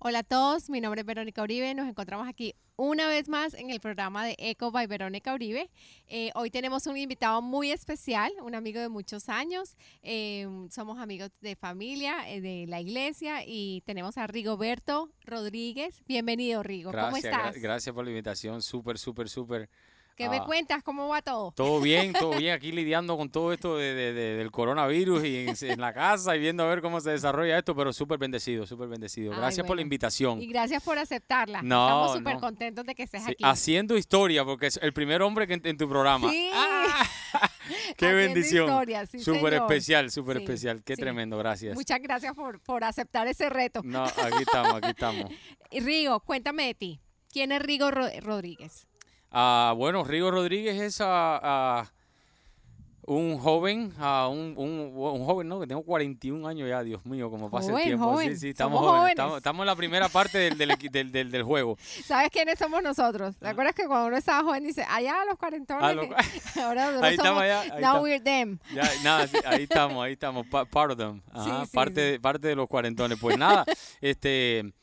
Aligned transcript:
Hola 0.00 0.20
a 0.20 0.22
todos, 0.22 0.70
mi 0.70 0.80
nombre 0.80 1.00
es 1.00 1.06
Verónica 1.06 1.42
Uribe, 1.42 1.74
nos 1.74 1.88
encontramos 1.88 2.28
aquí 2.28 2.54
una 2.76 3.08
vez 3.08 3.28
más 3.28 3.52
en 3.54 3.70
el 3.70 3.80
programa 3.80 4.24
de 4.24 4.36
Eco 4.38 4.70
by 4.70 4.86
Verónica 4.86 5.34
Uribe. 5.34 5.68
Eh, 6.06 6.30
hoy 6.36 6.52
tenemos 6.52 6.86
un 6.86 6.96
invitado 6.96 7.42
muy 7.42 7.72
especial, 7.72 8.30
un 8.40 8.54
amigo 8.54 8.80
de 8.80 8.88
muchos 8.88 9.28
años, 9.28 9.76
eh, 10.04 10.46
somos 10.70 11.00
amigos 11.00 11.30
de 11.40 11.56
familia, 11.56 12.30
eh, 12.30 12.40
de 12.40 12.66
la 12.68 12.80
iglesia 12.80 13.42
y 13.44 13.82
tenemos 13.86 14.18
a 14.18 14.28
Rigoberto 14.28 15.10
Rodríguez. 15.24 16.00
Bienvenido 16.06 16.62
Rigo, 16.62 16.92
¿cómo 16.92 17.16
estás? 17.16 17.56
gracias 17.56 17.92
por 17.92 18.04
la 18.04 18.12
invitación, 18.12 18.62
súper, 18.62 18.98
súper, 18.98 19.28
súper 19.28 19.68
¿Qué 20.18 20.28
me 20.28 20.38
ah. 20.38 20.44
cuentas? 20.44 20.82
¿Cómo 20.82 21.06
va 21.06 21.22
todo? 21.22 21.52
Todo 21.52 21.80
bien, 21.80 22.12
todo 22.12 22.30
bien. 22.38 22.52
Aquí 22.52 22.72
lidiando 22.72 23.16
con 23.16 23.30
todo 23.30 23.52
esto 23.52 23.76
de, 23.76 23.94
del 23.94 24.50
coronavirus 24.50 25.24
y 25.24 25.46
en, 25.46 25.80
la 25.80 25.92
casa 25.92 26.34
y 26.34 26.40
viendo 26.40 26.64
a 26.64 26.66
ver 26.66 26.82
cómo 26.82 27.00
se 27.00 27.10
desarrolla 27.10 27.56
esto, 27.56 27.76
pero 27.76 27.92
súper 27.92 28.18
bendecido, 28.18 28.66
súper 28.66 28.88
bendecido. 28.88 29.30
Gracias 29.30 29.64
por 29.64 29.76
la 29.76 29.82
invitación. 29.82 30.42
Y 30.42 30.48
gracias 30.48 30.82
por 30.82 30.98
aceptarla. 30.98 31.58
Estamos 31.58 32.14
súper 32.14 32.38
contentos 32.38 32.84
de 32.84 32.96
que 32.96 33.04
estés 33.04 33.28
aquí. 33.28 33.44
Haciendo 33.44 33.96
historia, 33.96 34.44
porque 34.44 34.66
es 34.66 34.80
el 34.82 34.92
primer 34.92 35.22
hombre 35.22 35.46
que 35.46 35.60
en, 35.62 35.76
tu 35.76 35.88
programa. 35.88 36.28
Sí. 36.30 36.50
¡Ah! 36.52 37.08
¡Qué 37.96 38.12
bendición! 38.12 38.68
súper 39.20 39.54
especial, 39.54 40.10
súper 40.10 40.38
especial. 40.38 40.82
Qué 40.82 40.96
tremendo, 40.96 41.38
gracias. 41.38 41.76
Muchas 41.76 42.00
gracias 42.02 42.34
por, 42.34 42.58
por 42.58 42.82
aceptar 42.82 43.28
ese 43.28 43.48
reto. 43.50 43.82
No, 43.84 44.02
aquí 44.02 44.42
estamos, 44.42 44.74
aquí 44.74 44.90
estamos. 44.90 45.30
Rigo, 45.70 46.18
cuéntame 46.18 46.66
de 46.66 46.74
ti. 46.74 47.00
¿Quién 47.30 47.52
es 47.52 47.62
Rigo 47.62 47.92
Rodríguez? 47.92 48.88
Ah, 49.30 49.74
bueno, 49.76 50.04
Rigo 50.04 50.30
Rodríguez 50.30 50.80
es 50.80 51.00
uh, 51.00 51.84
un 53.08 53.38
joven, 53.38 53.92
un, 53.98 54.54
un, 54.56 55.24
joven, 55.24 55.48
¿no? 55.48 55.60
Que 55.60 55.66
tengo 55.66 55.82
41 55.82 56.46
años 56.46 56.68
ya, 56.68 56.82
Dios 56.82 57.04
mío, 57.06 57.30
como 57.30 57.50
pasa 57.50 57.72
el 57.72 57.82
tiempo. 57.82 58.20
Sí, 58.20 58.36
sí, 58.36 58.48
estamos 58.50 58.80
jóvenes. 58.80 59.18
Estamos, 59.36 59.60
en 59.60 59.66
la 59.66 59.76
primera 59.76 60.08
parte 60.08 60.38
del, 60.38 60.58
del, 60.58 61.10
del, 61.10 61.30
del, 61.30 61.42
juego. 61.42 61.78
¿Sabes 62.04 62.30
quiénes 62.30 62.58
somos 62.58 62.82
nosotros? 62.82 63.36
¿Te 63.38 63.46
ah. 63.46 63.50
acuerdas 63.50 63.74
que 63.74 63.86
cuando 63.86 64.08
uno 64.08 64.16
estaba 64.16 64.42
joven 64.44 64.64
dice, 64.64 64.84
allá 64.88 65.24
los 65.26 65.38
cuarentones? 65.38 66.10
ahora 66.62 66.88
ahí 67.00 67.14
estamos 67.14 67.42
allá. 67.42 67.60
Ahí 67.62 67.82
now 67.82 68.02
we're 68.02 68.20
them. 68.20 68.58
Ya, 68.74 68.90
nada, 69.02 69.26
ahí 69.46 69.62
estamos, 69.62 70.04
ahí 70.04 70.12
estamos, 70.12 70.46
part 70.46 70.92
of 70.92 70.98
them. 70.98 71.22
Ajá, 71.32 71.64
parte, 71.72 72.20
parte 72.20 72.48
de 72.48 72.56
los 72.56 72.68
cuarentones. 72.68 73.18
Pues 73.18 73.38
nada, 73.38 73.64
este 74.02 74.74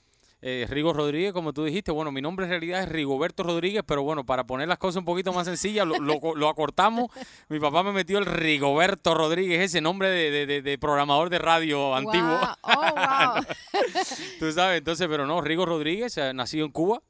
eh, 0.48 0.68
Rigo 0.70 0.94
Rodríguez, 0.94 1.34
como 1.34 1.54
tú 1.54 1.64
dijiste. 1.64 1.92
Bueno, 1.92 2.12
mi 2.12 2.22
nombre 2.22 2.46
en 2.46 2.52
realidad 2.52 2.84
es 2.84 2.90
Rigoberto 2.90 3.42
Rodríguez, 3.42 3.82
pero 3.84 4.04
bueno, 4.04 4.28
para 4.28 4.44
poner 4.44 4.68
las 4.68 4.78
cosas 4.78 5.00
un 5.00 5.06
poquito 5.06 5.34
más 5.34 5.48
sencillas, 5.48 5.88
lo, 5.88 6.48
acortamos. 6.48 7.10
Mi 7.50 7.60
papá 7.60 7.82
me 7.82 7.92
metió 7.92 8.20
el 8.20 8.28
Rigoberto 8.28 9.16
Rodríguez, 9.16 9.60
ese 9.62 9.82
nombre 9.82 10.08
de, 10.08 10.78
programador 10.78 11.32
de 11.32 11.40
radio 11.40 11.96
antiguo. 11.96 12.40
Oh, 12.62 13.40
tú 14.40 14.52
sabes, 14.52 14.78
entonces, 14.78 15.08
pero 15.10 15.26
no, 15.26 15.42
Rigo 15.42 15.66
Rodríguez, 15.66 16.16
eh, 16.20 16.32
nacido 16.32 16.68
en 16.68 16.72
Cuba. 16.72 17.02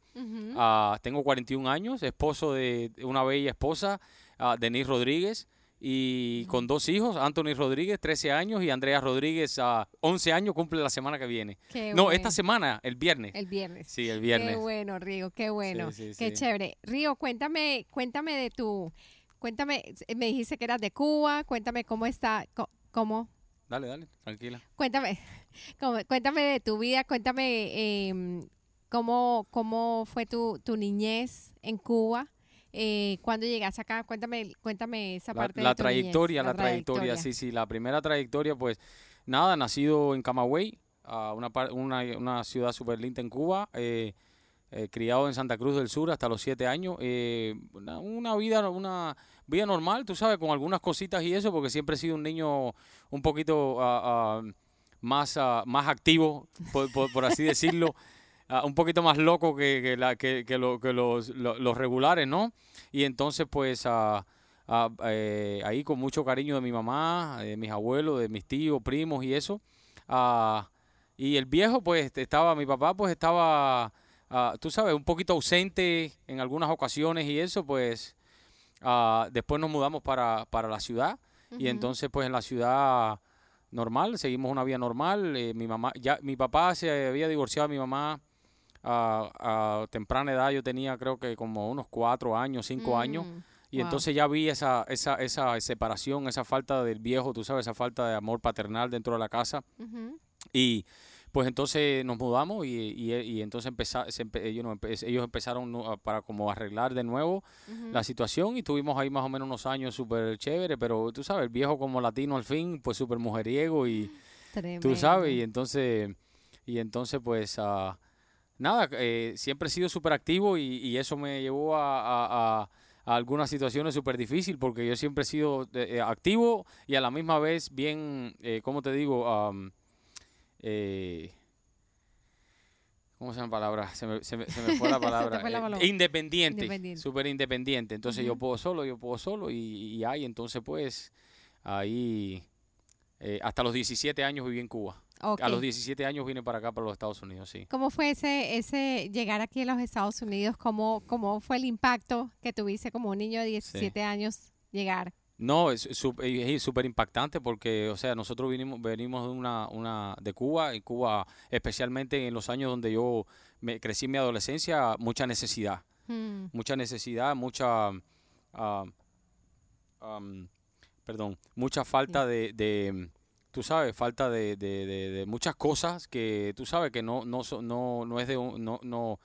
Ah, 0.56 0.98
tengo 1.02 1.22
41 1.22 1.70
años, 1.70 2.04
esposo 2.04 2.54
de 2.54 2.90
una 3.04 3.22
bella 3.26 3.50
esposa, 3.50 4.00
uh, 4.40 4.58
Denise 4.58 4.88
Rodríguez 4.88 5.50
y 5.88 6.48
con 6.48 6.66
dos 6.66 6.90
hijos, 6.90 7.16
Anthony 7.16 7.54
Rodríguez, 7.56 8.00
13 8.00 8.32
años, 8.32 8.64
y 8.64 8.72
Andrea 8.72 9.00
Rodríguez, 9.00 9.60
a 9.60 9.88
11 10.00 10.34
años, 10.34 10.56
cumple 10.56 10.82
la 10.82 10.90
semana 10.90 11.20
que 11.20 11.28
viene. 11.28 11.60
no, 11.94 12.12
esta 12.12 12.32
semana, 12.32 12.80
el 12.82 12.96
viernes. 12.96 13.36
El 13.36 13.46
viernes. 13.46 13.88
Sí, 13.88 14.10
el 14.10 14.20
viernes. 14.20 14.56
Qué 14.56 14.56
bueno, 14.56 14.98
Río, 14.98 15.30
qué 15.30 15.52
bueno. 15.52 15.90
qué 16.18 16.34
chévere. 16.34 16.80
Río, 16.82 17.16
cuéntame, 17.18 17.86
cuéntame 17.92 18.34
de 18.36 18.50
tu, 18.50 18.92
cuéntame, 19.38 19.84
me 20.18 20.26
dijiste 20.26 20.58
que 20.58 20.64
eras 20.64 20.82
de 20.82 20.90
Cuba, 20.90 21.44
cuéntame 21.44 21.84
cómo 21.84 22.08
está, 22.08 22.48
cómo. 22.90 23.30
Dale, 23.70 23.86
dale, 23.86 24.08
tranquila. 24.24 24.64
Cuéntame, 24.76 25.20
cuéntame 26.08 26.42
de 26.42 26.60
tu 26.62 26.80
vida, 26.80 27.04
cuéntame 27.04 28.08
em, 28.08 28.50
cómo, 28.90 29.46
cómo 29.52 30.06
fue 30.08 30.26
tu, 30.26 30.60
tu 30.64 30.78
niñez 30.78 31.54
en 31.62 31.78
Cuba 31.78 32.32
eh, 32.76 33.18
¿Cuándo 33.22 33.46
llegaste 33.46 33.82
acá? 33.82 34.04
Cuéntame, 34.04 34.52
cuéntame 34.62 35.16
esa 35.16 35.34
parte 35.34 35.62
la, 35.62 35.70
de 35.70 35.76
trayectoria, 35.76 36.44
la, 36.44 36.54
trayectoria, 36.54 37.18
sí, 37.18 37.34
sí. 37.34 37.52
La 37.52 37.66
primera 37.66 38.02
trayectoria, 38.02 38.56
pues 38.56 38.80
nada, 39.26 39.56
nacido 39.56 40.16
en 40.16 40.22
Camagüey, 40.22 40.80
una, 41.06 41.50
una, 41.72 42.02
una 42.18 42.44
ciudad 42.44 42.72
súper 42.72 43.00
linda 43.00 43.22
en 43.22 43.30
Cuba. 43.30 43.70
Eh, 43.74 44.14
eh, 44.78 44.90
criado 44.90 45.28
en 45.28 45.34
Santa 45.34 45.58
Cruz 45.58 45.78
del 45.78 45.88
Sur 45.88 46.12
hasta 46.12 46.28
los 46.28 46.42
siete 46.42 46.68
años. 46.68 46.98
Eh, 47.00 47.56
una, 47.72 48.36
vida, 48.36 48.68
una 48.70 49.16
vida 49.48 49.66
normal, 49.66 50.04
tú 50.04 50.16
sabes, 50.16 50.38
con 50.38 50.50
algunas 50.50 50.82
cositas 50.82 51.24
y 51.24 51.34
eso, 51.34 51.52
porque 51.52 51.70
siempre 51.70 51.96
he 51.96 51.98
sido 51.98 52.16
un 52.16 52.24
niño 52.24 52.74
un 53.10 53.22
poquito 53.22 53.78
ah, 53.80 54.42
más, 55.00 55.38
ah, 55.38 55.64
más 55.66 55.88
activo, 55.88 56.50
por, 56.74 56.90
por 56.92 57.24
así 57.24 57.44
decirlo. 57.44 57.96
Ah, 58.48 58.64
un 58.64 58.76
poquito 58.76 59.02
más 59.02 59.18
loco 59.18 59.56
que, 59.56 59.96
la, 59.98 60.16
que, 60.16 60.46
que, 60.46 60.58
lo, 60.60 60.80
que 60.80 60.94
los, 60.94 61.30
los, 61.30 61.78
regulares, 61.78 62.28
¿no? 62.28 62.54
Y 62.92 63.04
entonces, 63.04 63.48
pues, 63.50 63.86
uh, 63.86 64.24
eh, 65.04 65.64
ahí 65.66 65.84
con 65.84 65.98
mucho 65.98 66.24
cariño 66.24 66.54
de 66.54 66.62
mi 66.62 66.72
mamá, 66.72 67.40
de 67.42 67.58
mis 67.58 67.72
abuelos, 67.72 68.20
de 68.20 68.30
mis 68.30 68.46
tíos, 68.46 68.82
primos 68.84 69.24
y 69.24 69.34
eso. 69.34 69.62
y 71.18 71.38
el 71.38 71.46
viejo, 71.46 71.82
pues, 71.82 72.12
estaba, 72.16 72.56
mi 72.56 72.68
papá, 72.68 72.94
pues, 72.94 73.12
estaba, 73.12 73.92
tú 74.60 74.70
sabes, 74.70 74.94
un 74.94 75.04
poquito 75.04 75.34
ausente 75.34 76.14
en 76.28 76.40
algunas 76.40 76.70
ocasiones 76.70 77.26
y 77.26 77.40
eso, 77.40 77.66
pues, 77.66 78.16
después 79.32 79.60
nos 79.60 79.72
mudamos 79.72 80.04
para, 80.04 80.46
para 80.52 80.68
la 80.68 80.80
ciudad. 80.80 81.20
Y 81.58 81.68
entonces, 81.68 82.10
pues, 82.12 82.28
en 82.28 82.32
la 82.32 82.44
ciudad 82.44 83.20
normal, 83.72 84.18
seguimos 84.18 84.52
una 84.52 84.64
vida 84.64 84.78
normal. 84.78 85.36
Eh, 85.36 85.54
mi 85.54 85.68
mamá, 85.68 85.92
ya, 86.00 86.18
mi 86.22 86.36
papá 86.36 86.74
se 86.76 87.08
había 87.08 87.28
divorciado 87.28 87.68
de 87.68 87.74
mi 87.74 87.80
mamá 87.80 88.20
a, 88.86 89.88
temprana 89.90 90.32
edad, 90.34 90.52
yo 90.52 90.64
tenía 90.64 90.98
creo 90.98 91.18
que 91.18 91.36
como 91.36 91.70
unos 91.70 91.88
cuatro 91.90 92.38
años, 92.38 92.66
cinco 92.66 92.96
mm, 92.96 93.00
años. 93.00 93.26
Y 93.72 93.82
entonces 93.82 94.16
ya 94.16 94.26
vi 94.28 94.48
esa, 94.48 94.86
esa, 94.88 95.16
esa 95.16 95.60
separación, 95.60 96.30
esa 96.30 96.46
falta 96.46 96.84
del 96.84 97.00
viejo, 97.00 97.34
tú 97.34 97.44
sabes, 97.44 97.66
esa 97.66 97.74
falta 97.74 98.08
de 98.08 98.16
amor 98.16 98.40
paternal 98.40 98.90
dentro 98.90 99.14
de 99.14 99.20
la 99.20 99.28
casa. 99.28 99.64
Y 100.54 100.86
pues 101.34 101.50
entonces 101.50 102.06
nos 102.06 102.18
mudamos 102.18 102.66
y, 102.66 102.72
y, 102.72 103.42
entonces 103.42 103.68
empezar, 103.68 104.08
ellos, 104.42 105.24
empezaron 105.26 106.00
para 106.02 106.22
como 106.22 106.50
arreglar 106.50 106.94
de 106.94 107.04
nuevo 107.04 107.44
la 107.92 108.06
situación 108.06 108.56
y 108.56 108.64
tuvimos 108.64 108.98
ahí 108.98 109.10
más 109.10 109.26
o 109.26 109.28
menos 109.28 109.46
unos 109.46 109.66
años 109.66 109.94
súper 109.94 110.38
chévere, 110.38 110.78
pero 110.78 111.12
tú 111.12 111.26
sabes, 111.26 111.44
el 111.44 111.50
viejo 111.50 111.78
como 111.78 112.00
latino 112.00 112.38
al 112.38 112.46
fin, 112.46 112.80
pues 112.82 112.96
súper 112.96 113.20
mujeriego 113.20 113.86
y 113.86 114.10
tú 114.82 114.96
sabes, 114.96 115.34
y 115.34 115.42
entonces, 115.42 116.16
y 116.66 116.78
entonces 116.78 117.20
pues... 117.22 117.58
Uh, 117.58 117.94
nada, 118.58 118.90
eh, 118.94 119.34
siempre 119.36 119.68
he 119.68 119.72
sido 119.72 119.90
súper 119.90 120.14
activo 120.14 120.58
y, 120.58 120.98
eso 120.98 121.18
me 121.18 121.42
llevó 121.42 121.76
a, 121.76 122.70
algunas 123.06 123.50
situaciones 123.50 123.94
súper 123.94 124.18
difíciles 124.18 124.58
porque 124.60 124.88
yo 124.88 124.96
siempre 124.96 125.22
he 125.22 125.26
sido 125.26 125.70
eh, 125.74 126.02
activo 126.02 126.66
y 126.88 126.96
a 126.96 127.02
la 127.02 127.12
misma 127.12 127.38
vez 127.38 127.70
bien, 127.74 128.36
eh, 128.42 128.62
¿cómo 128.64 128.82
te 128.82 128.92
digo? 128.92 129.24
¿Cómo 133.18 133.34
se 133.34 133.40
llama 133.40 133.48
la 133.48 133.52
palabra? 133.52 133.96
Se 133.96 134.08
me, 134.08 134.24
se 134.24 134.38
me, 134.38 134.46
fue 134.46 134.90
la 134.90 135.00
palabra. 135.42 135.84
independiente, 135.84 136.98
súper 136.98 137.28
independiente. 137.28 137.96
Entonces 137.96 138.26
yo 138.26 138.36
puedo 138.36 138.58
solo, 138.58 138.84
yo 138.86 138.98
puedo 138.98 139.18
solo 139.18 139.50
y, 139.50 139.56
y 139.56 140.04
ahí, 140.04 140.26
entonces 140.26 140.62
pues 140.66 141.14
ahí, 141.64 142.44
hasta 143.42 143.64
los 143.64 143.74
17 143.74 144.24
años 144.24 144.46
viví 144.48 144.60
en 144.60 144.68
Cuba. 144.68 145.02
A 145.20 145.50
los 145.50 145.62
17 145.62 146.06
años 146.06 146.26
vine 146.26 146.44
para 146.44 146.58
acá, 146.58 146.72
para 146.72 146.86
los 146.86 146.94
Estados 146.94 147.22
Unidos, 147.22 147.50
sí. 147.50 147.66
¿Cómo 147.68 147.90
fue 147.90 148.12
ese, 148.12 148.58
ese 148.58 149.10
llegar 149.12 149.42
aquí 149.42 149.62
a 149.62 149.66
los 149.66 149.80
Estados 149.80 150.22
Unidos? 150.22 150.58
¿Cómo, 150.58 151.02
cómo 151.08 151.40
fue 151.40 151.58
el 151.58 151.66
impacto 151.66 152.32
que 152.42 152.54
tuviste 152.54 152.92
como 152.92 153.10
un 153.10 153.18
niño 153.18 153.40
de 153.40 153.48
17 153.48 154.04
años 154.04 154.52
llegar? 154.72 155.14
No, 155.38 155.72
es 155.72 155.88
súper 155.92 156.86
impactante 156.86 157.42
porque, 157.42 157.90
o 157.90 157.98
sea, 157.98 158.16
nosotros 158.16 158.50
vinimos, 158.50 158.82
venimos 158.82 159.24
de 159.24 159.30
una, 159.34 159.68
una 159.70 160.16
de 160.22 160.34
Cuba, 160.34 160.76
y 160.76 160.82
Cuba, 160.82 161.28
especialmente 161.50 162.28
en 162.28 162.34
los 162.34 162.50
años 162.50 162.70
donde 162.70 162.92
yo 162.92 163.26
me, 163.60 163.80
crecí 163.80 164.06
en 164.06 164.12
mi 164.12 164.18
adolescencia, 164.18 164.96
mucha 164.98 165.28
necesidad, 165.28 165.84
hmm. 166.08 166.46
mucha 166.54 166.76
necesidad, 166.76 167.36
mucha, 167.36 167.92
ah, 168.54 168.86
perdón, 171.06 171.38
mucha 171.56 171.84
falta 171.84 172.26
de 172.26 173.10
tú 173.56 173.64
sabes, 173.64 173.96
falta 173.96 174.30
de, 174.30 174.58
de, 174.58 174.86
de, 174.86 175.26
muchas 175.26 175.56
cosas 175.56 176.10
que 176.10 176.54
tú 176.58 176.66
sabes 176.66 176.92
que 176.92 177.02
no, 177.02 177.24
no, 177.24 177.40
no, 177.62 178.06
no 178.06 178.20
es 178.20 178.28
de 178.28 178.36
no, 178.36 178.82
no, 178.84 179.20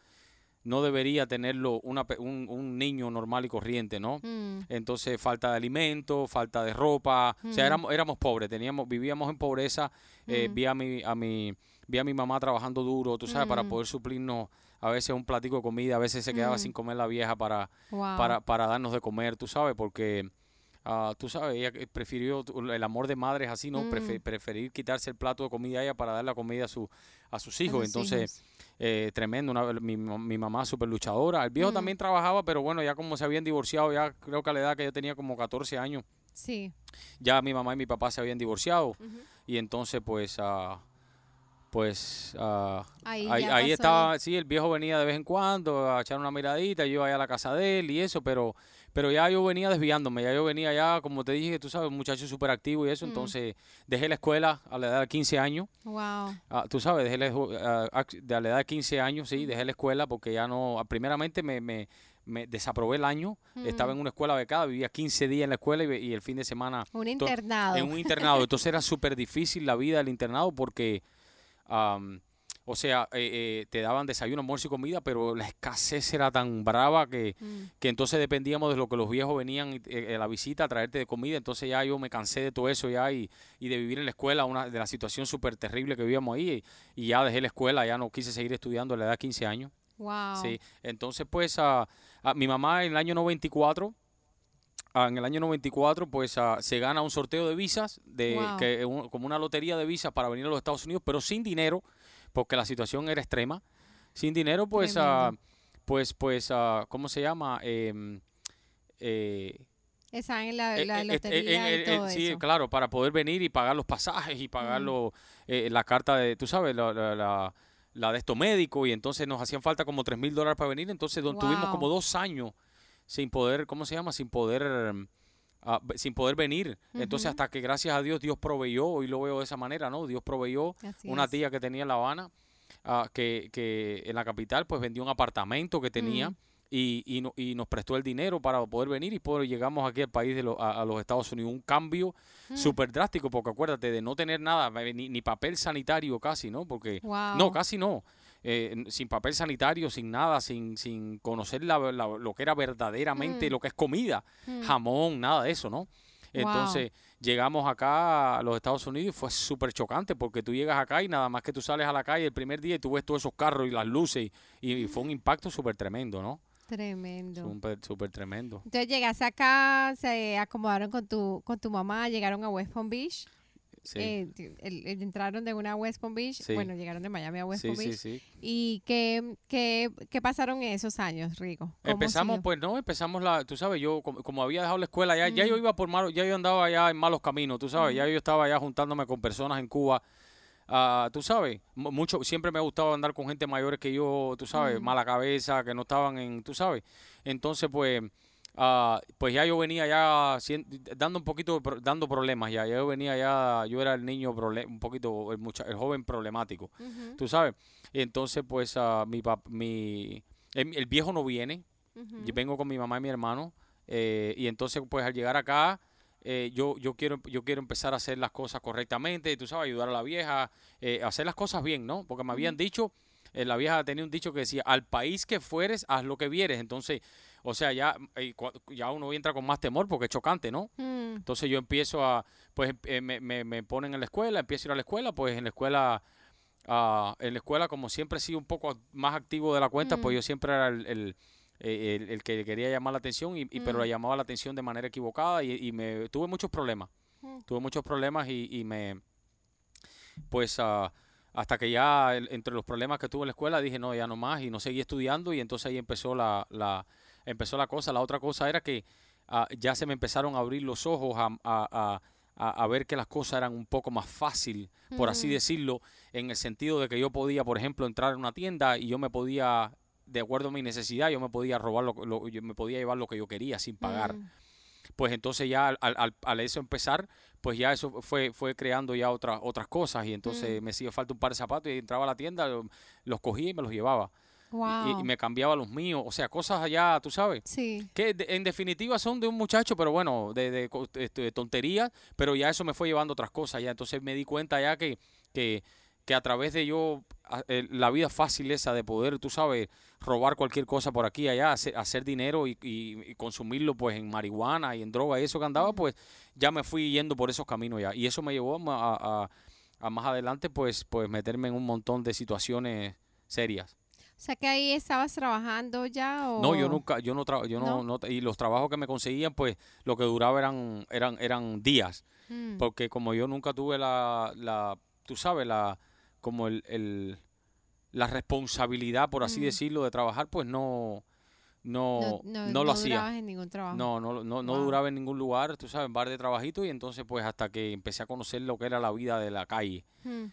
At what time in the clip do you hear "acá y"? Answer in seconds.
160.78-161.08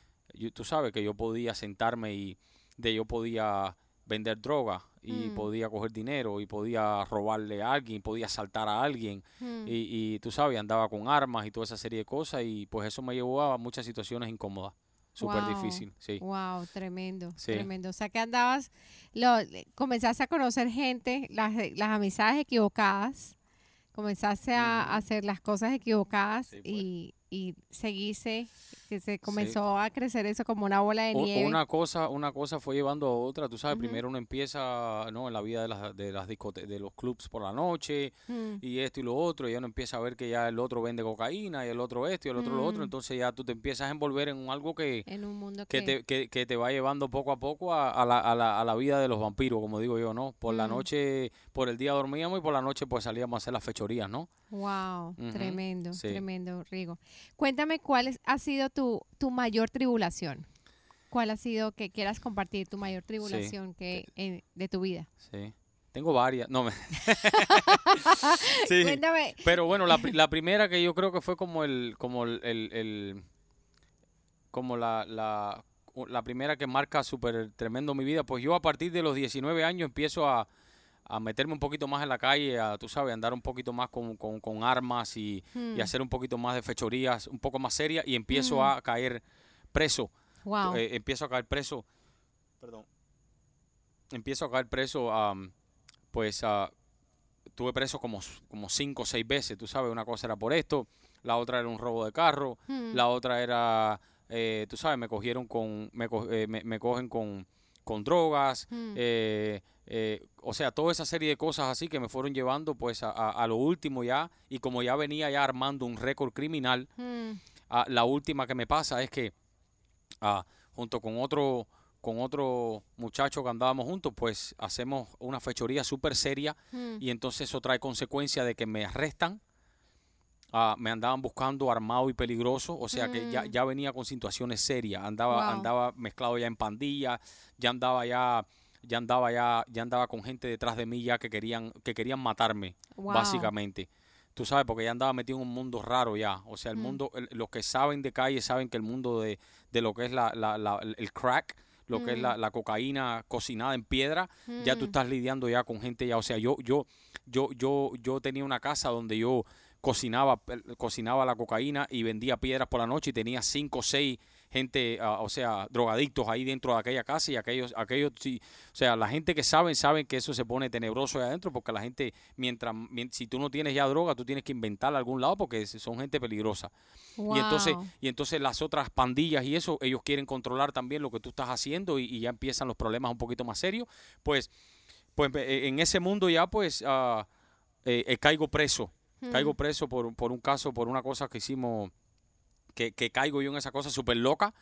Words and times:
tú 0.54 0.66
sabes 0.66 0.92
que 0.92 1.02
yo 1.02 1.14
podía 1.14 1.56
sentarme 1.56 2.14
y 2.14 2.38
de 2.78 2.94
yo 2.94 3.06
podía 3.06 3.76
vender 4.06 4.40
droga 4.40 4.84
y 5.02 5.30
mm. 5.30 5.36
podía 5.36 5.70
coger 5.70 5.92
dinero 5.92 6.42
y 6.42 6.46
podía 6.46 7.04
robarle 7.06 7.62
a 7.62 7.74
alguien, 7.74 8.02
podía 8.02 8.26
asaltar 8.26 8.68
a 8.68 8.82
alguien 8.82 9.24
mm. 9.40 9.68
y, 9.68 10.16
y, 10.16 10.20
tú 10.20 10.32
sabes, 10.32 10.60
andaba 10.60 10.90
con 10.90 11.08
armas 11.08 11.46
y 11.46 11.52
toda 11.52 11.66
esa 11.66 11.78
serie 11.78 12.00
de 12.00 12.06
cosas 12.06 12.44
y 12.44 12.66
pues 12.68 12.88
eso 12.88 13.02
me 13.02 13.16
llevó 13.16 13.42
a 13.42 13.58
muchas 13.58 13.86
situaciones 13.86 14.30
incómodas. 14.30 14.74
Súper 15.18 15.48
difícil, 15.48 15.92
sí. 15.98 16.20
Wow, 16.20 16.68
tremendo, 16.72 17.34
tremendo. 17.44 17.90
O 17.90 17.94
sea 17.94 18.08
que 18.08 18.20
andabas, 18.20 18.72
lo, 19.14 19.30
comenzaste 19.74 20.22
a 20.22 20.28
conocer 20.28 20.70
gente, 20.70 21.26
las, 21.32 21.54
las 21.76 21.90
amistades 21.90 22.40
equivocadas, 22.40 23.36
comenzaste 23.94 24.54
a 24.54 24.96
hacer 24.96 25.26
las 25.26 25.42
cosas 25.42 25.74
equivocadas 25.74 26.50
pues. 26.50 26.62
y, 26.64 27.16
y 27.32 27.56
seguiste 27.72 28.48
que 28.88 29.00
se 29.00 29.20
comenzó 29.20 29.78
a 29.78 29.90
crecer 29.90 30.26
eso 30.26 30.44
como 30.44 30.66
una 30.66 30.82
bola 30.82 31.04
de 31.04 31.14
nieve. 31.14 31.46
Una 31.46 31.66
cosa, 31.66 32.10
una 32.10 32.32
cosa 32.32 32.60
fue 32.60 32.76
llevando 32.76 33.08
a 33.08 33.18
otra, 33.18 33.48
tú 33.50 33.58
sabes, 33.58 33.78
primero 33.78 34.08
uno 34.08 34.18
empieza, 34.18 35.06
¿no? 35.12 35.28
En 35.28 35.34
la 35.34 35.42
vida 35.42 35.62
de 35.62 35.68
las, 35.68 35.96
de 35.96 36.12
las 36.12 36.28
de 36.28 36.80
los 36.80 36.94
clubs 36.94 37.30
por 37.30 37.42
la 37.42 37.52
noche 37.52 38.14
mm. 38.28 38.56
y 38.62 38.80
esto 38.80 39.00
y 39.00 39.04
lo 39.04 39.16
otro, 39.16 39.48
y 39.48 39.52
ya 39.52 39.58
uno 39.60 39.68
empieza 39.68 39.98
a 39.98 40.00
ver 40.00 40.16
que 40.16 40.30
ya 40.30 40.48
el 40.48 40.60
otro 40.60 40.82
vende 40.82 41.04
cocaína 41.04 41.66
y 41.66 41.70
el 41.70 41.80
otro 41.80 42.08
esto 42.08 42.28
y 42.28 42.32
el 42.32 42.38
otro 42.38 42.56
lo 42.56 42.66
otro, 42.66 42.80
mm. 42.80 42.84
entonces 42.84 43.18
ya 43.18 43.32
tú 43.32 43.44
te 43.44 43.52
empiezas 43.52 43.88
a 43.88 43.92
envolver 43.92 44.30
en 44.30 44.50
algo 44.50 44.74
que, 44.74 45.04
en 45.06 45.26
un 45.26 45.36
mundo 45.36 45.66
que, 45.68 45.82
te, 45.82 46.04
que, 46.04 46.46
te 46.46 46.56
va 46.56 46.72
llevando 46.72 47.10
poco 47.10 47.32
a 47.32 47.38
poco 47.38 47.74
a, 47.74 48.06
la, 48.06 48.20
a, 48.20 48.36
la, 48.36 48.62
a 48.62 48.66
la 48.66 48.76
vida 48.76 49.00
de 49.00 49.08
los 49.08 49.20
vampiros, 49.20 49.60
como 49.60 49.80
digo 49.80 50.00
yo, 50.00 50.14
¿no? 50.14 50.34
Por 50.40 50.56
la 50.56 50.68
mm. 50.68 50.70
noche, 50.70 51.32
por 51.54 51.70
el 51.70 51.78
día 51.78 51.92
dormíamos 51.92 52.40
y 52.40 52.42
por 52.42 52.54
la 52.54 52.62
noche 52.62 52.88
pues 52.88 53.04
salíamos 53.04 53.38
a 53.38 53.40
hacer 53.40 53.54
las 53.54 53.64
fechorías, 53.64 54.10
¿no? 54.10 54.30
Wow, 54.50 55.14
tremendo, 55.34 55.92
tremendo, 55.92 56.64
Rigo. 56.72 56.98
Cuéntame 57.36 57.80
cuál 57.80 58.18
ha 58.24 58.38
sido 58.38 58.70
tu, 58.78 59.02
tu 59.18 59.32
mayor 59.32 59.72
tribulación. 59.72 60.46
¿Cuál 61.10 61.32
ha 61.32 61.38
sido 61.38 61.72
que 61.72 61.90
quieras 61.90 62.20
compartir 62.20 62.68
tu 62.68 62.78
mayor 62.78 63.02
tribulación 63.02 63.74
que 63.74 64.06
de 64.54 64.68
tu 64.68 64.82
vida? 64.82 65.08
Sí. 65.32 65.52
Tengo 65.92 66.14
varias. 66.14 66.48
No 66.48 66.64
me. 66.64 66.72
sí. 68.68 68.84
Cuéntame. 68.84 69.34
Pero 69.44 69.66
bueno, 69.66 69.88
la, 69.88 70.00
la, 70.14 70.30
primera 70.30 70.70
que 70.70 70.84
yo 70.84 70.94
creo 70.94 71.12
que 71.12 71.22
fue 71.22 71.36
como 71.36 71.64
el, 71.64 71.96
como 71.98 72.26
el, 72.26 72.40
el, 72.44 73.24
como 74.52 74.78
la, 74.78 75.06
la, 75.08 75.66
la 76.08 76.22
primera 76.22 76.56
que 76.56 76.68
marca 76.68 77.04
súper 77.04 77.50
tremendo 77.56 77.96
mi 77.96 78.04
vida. 78.04 78.24
Pues 78.24 78.44
yo 78.44 78.54
a 78.54 78.62
partir 78.62 78.92
de 78.92 79.02
los 79.02 79.16
19 79.16 79.64
años 79.64 79.88
empiezo 79.88 80.30
a, 80.30 80.48
a 81.10 81.20
meterme 81.20 81.54
un 81.54 81.60
poquito 81.60 81.88
más 81.88 82.04
en 82.04 82.10
la 82.10 82.18
calle, 82.18 82.60
a, 82.60 82.78
tú 82.78 82.90
sabes, 82.90 83.14
andar 83.14 83.34
un 83.34 83.42
poquito 83.42 83.74
más 83.74 83.90
con, 83.90 84.18
con, 84.18 84.64
armas 84.64 85.16
y, 85.18 85.44
hmm. 85.54 85.80
hacer 85.82 86.02
un 86.02 86.10
poquito 86.10 86.38
más 86.38 86.56
de 86.56 86.62
fechorías, 86.62 87.28
un 87.28 87.40
poco 87.40 87.60
más 87.60 87.74
serias, 87.74 88.06
y 88.08 88.16
empiezo 88.16 88.58
hmm. 88.58 88.62
a 88.62 88.82
caer 88.82 89.24
preso. 89.72 90.12
Eh, 90.76 90.90
empiezo 90.94 91.26
a 91.26 91.30
caer 91.30 91.46
preso. 91.46 91.86
Perdón. 92.60 92.86
Empiezo 94.12 94.46
a 94.46 94.52
caer 94.52 94.68
preso, 94.68 95.12
pues 96.12 96.44
tuve 97.56 97.74
preso 97.74 98.00
como, 98.00 98.20
como 98.48 98.70
cinco 98.70 99.04
o 99.04 99.06
seis 99.06 99.28
veces, 99.28 99.58
tú 99.58 99.68
sabes, 99.68 99.92
una 99.92 100.06
cosa 100.06 100.28
era 100.28 100.36
por 100.36 100.54
esto, 100.54 100.88
la 101.24 101.38
otra 101.38 101.60
era 101.60 101.68
un 101.68 101.80
robo 101.80 102.06
de 102.06 102.12
carro, 102.12 102.58
hmm. 102.68 102.94
la 102.94 103.08
otra 103.08 103.42
era, 103.42 104.00
eh, 104.30 104.66
tú 104.70 104.78
sabes, 104.78 104.98
me 104.98 105.08
cogieron 105.08 105.48
con, 105.48 105.90
me, 105.94 106.08
eh, 106.32 106.48
me, 106.48 106.80
cogen 106.80 107.10
con, 107.10 107.48
con 107.88 108.04
drogas, 108.04 108.68
eh, 108.70 109.62
eh, 109.86 110.28
o 110.42 110.54
sea, 110.54 110.72
toda 110.72 110.92
esa 110.92 111.06
serie 111.06 111.30
de 111.30 111.38
cosas 111.38 111.70
así 111.70 111.88
que 111.88 112.02
me 112.02 112.10
fueron 112.10 112.34
llevando 112.34 112.76
pues 112.76 113.02
a, 113.02 113.48
lo 113.48 113.56
último 113.56 114.04
ya 114.04 114.30
y 114.50 114.60
como 114.60 114.84
ya 114.84 114.98
venía 114.98 115.32
ya 115.32 115.42
armando 115.42 115.86
un 115.86 115.96
récord 115.96 116.34
criminal, 116.34 116.90
hmm. 116.98 117.32
la 117.88 118.04
última 118.04 118.46
que 118.46 118.56
me 118.56 118.68
pasa 118.68 119.02
es 119.02 119.10
que 119.10 119.32
junto 120.74 121.00
con 121.00 121.18
otro 121.18 121.68
con 122.02 122.22
otro 122.22 122.84
muchacho 122.98 123.44
que 123.44 123.50
andábamos 123.50 123.86
juntos, 123.86 124.14
pues 124.16 124.54
hacemos 124.58 125.10
una 125.20 125.40
fechoría 125.40 125.84
súper 125.84 126.16
seria 126.16 126.56
hmm. 126.72 126.98
y 127.00 127.10
entonces 127.10 127.50
eso 127.50 127.62
trae 127.62 127.80
consecuencia 127.80 128.44
de 128.44 128.54
que 128.54 128.66
me 128.66 128.84
arrestan, 128.84 129.42
me 130.78 130.92
andaban 130.92 131.22
buscando 131.22 131.72
armado 131.72 132.10
y 132.10 132.14
peligroso, 132.14 132.78
o 132.78 132.88
sea 132.90 133.12
que 133.12 133.30
ya, 133.30 133.44
hmm. 133.44 133.50
ya 133.50 133.64
venía 133.66 133.94
con 133.94 134.06
situaciones 134.06 134.62
serias, 134.62 135.04
andaba, 135.04 135.52
andaba 135.52 135.92
mezclado 135.96 136.38
ya 136.38 136.48
en 136.48 136.56
pandillas, 136.56 137.20
ya 137.58 137.70
andaba 137.70 138.06
ya 138.06 138.46
ya 138.88 138.98
andaba 138.98 139.32
ya, 139.32 139.66
ya 139.68 139.82
andaba 139.82 140.08
con 140.08 140.24
gente 140.24 140.48
detrás 140.48 140.78
de 140.78 140.86
mí 140.86 141.04
ya 141.04 141.18
que 141.18 141.30
querían, 141.30 141.72
que 141.84 141.94
querían 141.94 142.20
matarme, 142.20 142.76
básicamente. 142.96 143.90
Tú 144.34 144.46
sabes, 144.46 144.66
porque 144.66 144.84
ya 144.84 144.92
andaba 144.92 145.14
metido 145.14 145.40
en 145.40 145.48
un 145.48 145.54
mundo 145.54 145.82
raro 145.82 146.16
ya. 146.16 146.42
O 146.46 146.58
sea, 146.58 146.72
el 146.72 146.78
mm. 146.78 146.82
mundo, 146.82 147.12
los 147.32 147.50
que 147.50 147.64
saben 147.64 148.02
de 148.02 148.14
calle 148.14 148.40
saben 148.42 148.70
que 148.70 148.78
el 148.78 148.84
mundo 148.84 149.20
de, 149.20 149.40
de 149.72 149.82
lo 149.82 149.94
que 149.94 150.06
es 150.06 150.12
la, 150.12 150.32
la, 150.36 150.58
la, 150.58 150.80
el 150.80 151.12
crack, 151.12 151.56
lo 151.88 152.04
que 152.04 152.14
es 152.14 152.20
la, 152.20 152.38
mm. 152.38 152.42
la, 152.42 152.52
cocaína 152.52 153.26
cocinada 153.28 153.74
en 153.74 153.84
piedra, 153.84 154.30
ya 154.64 154.76
tú 154.76 154.82
mm. 154.82 154.88
estás 154.88 155.10
lidiando 155.10 155.50
ya 155.50 155.64
con 155.64 155.82
gente 155.82 156.06
ya. 156.06 156.18
O 156.18 156.22
sea, 156.22 156.38
yo, 156.38 156.56
yo, 156.60 156.86
yo, 157.26 157.50
yo, 157.58 157.92
yo 158.00 158.22
tenía 158.22 158.46
una 158.46 158.60
casa 158.60 158.90
donde 158.90 159.18
yo 159.18 159.44
cocinaba, 159.88 160.42
cocinaba 160.76 161.26
la 161.26 161.36
cocaína 161.36 161.88
y 161.90 162.04
vendía 162.04 162.36
piedras 162.36 162.68
por 162.68 162.82
la 162.82 162.88
noche 162.88 163.12
y 163.12 163.14
tenía 163.14 163.42
cinco 163.42 163.80
o 163.80 163.82
seis 163.82 164.20
gente, 164.50 164.98
ah, 165.00 165.22
o 165.22 165.30
sea, 165.30 165.66
drogadictos 165.70 166.28
ahí 166.28 166.44
dentro 166.44 166.74
de 166.74 166.80
aquella 166.80 167.06
casa 167.06 167.32
y 167.32 167.38
aquellos, 167.38 167.74
aquellos, 167.78 168.12
sí, 168.20 168.42
o 168.74 168.76
sea, 168.76 168.98
la 168.98 169.08
gente 169.08 169.34
que 169.34 169.44
saben, 169.44 169.78
saben 169.78 170.06
que 170.06 170.18
eso 170.18 170.34
se 170.34 170.44
pone 170.44 170.70
tenebroso 170.70 171.20
ahí 171.20 171.28
adentro 171.28 171.54
porque 171.54 171.72
la 171.72 171.80
gente, 171.82 172.14
mientras, 172.36 172.76
si 173.12 173.28
tú 173.28 173.40
no 173.40 173.50
tienes 173.50 173.74
ya 173.74 173.88
droga, 173.88 174.14
tú 174.14 174.26
tienes 174.26 174.44
que 174.44 174.52
inventar 174.52 174.94
algún 174.94 175.22
lado 175.22 175.38
porque 175.38 175.66
son 175.66 176.00
gente 176.00 176.20
peligrosa. 176.20 176.70
Y 177.18 177.40
entonces, 177.40 177.78
y 178.02 178.10
entonces 178.10 178.42
las 178.42 178.62
otras 178.62 178.90
pandillas 178.90 179.46
y 179.46 179.56
eso, 179.56 179.78
ellos 179.80 180.02
quieren 180.04 180.26
controlar 180.26 180.74
también 180.74 181.02
lo 181.02 181.12
que 181.12 181.22
tú 181.22 181.30
estás 181.30 181.48
haciendo 181.48 181.98
y, 181.98 182.20
ya 182.20 182.30
empiezan 182.30 182.68
los 182.68 182.76
problemas 182.76 183.10
un 183.10 183.18
poquito 183.18 183.46
más 183.46 183.58
serios. 183.58 183.88
Pues, 184.22 184.52
pues 185.16 185.32
en 185.34 185.80
ese 185.80 186.02
mundo 186.02 186.30
ya 186.30 186.48
pues 186.48 186.82
uh, 186.82 187.24
eh, 187.86 188.18
caigo 188.20 188.50
preso. 188.50 188.92
Caigo 189.32 189.54
preso 189.54 189.88
por, 189.88 190.14
por 190.16 190.32
un 190.32 190.40
caso, 190.40 190.74
por 190.74 190.88
una 190.88 191.02
cosa 191.02 191.28
que 191.28 191.40
hicimos 191.40 191.92
que, 192.74 193.10
caigo 193.12 193.42
yo 193.42 193.52
en 193.52 193.58
esa 193.58 193.72
cosa 193.72 193.90
súper 193.90 194.18
loca. 194.18 194.54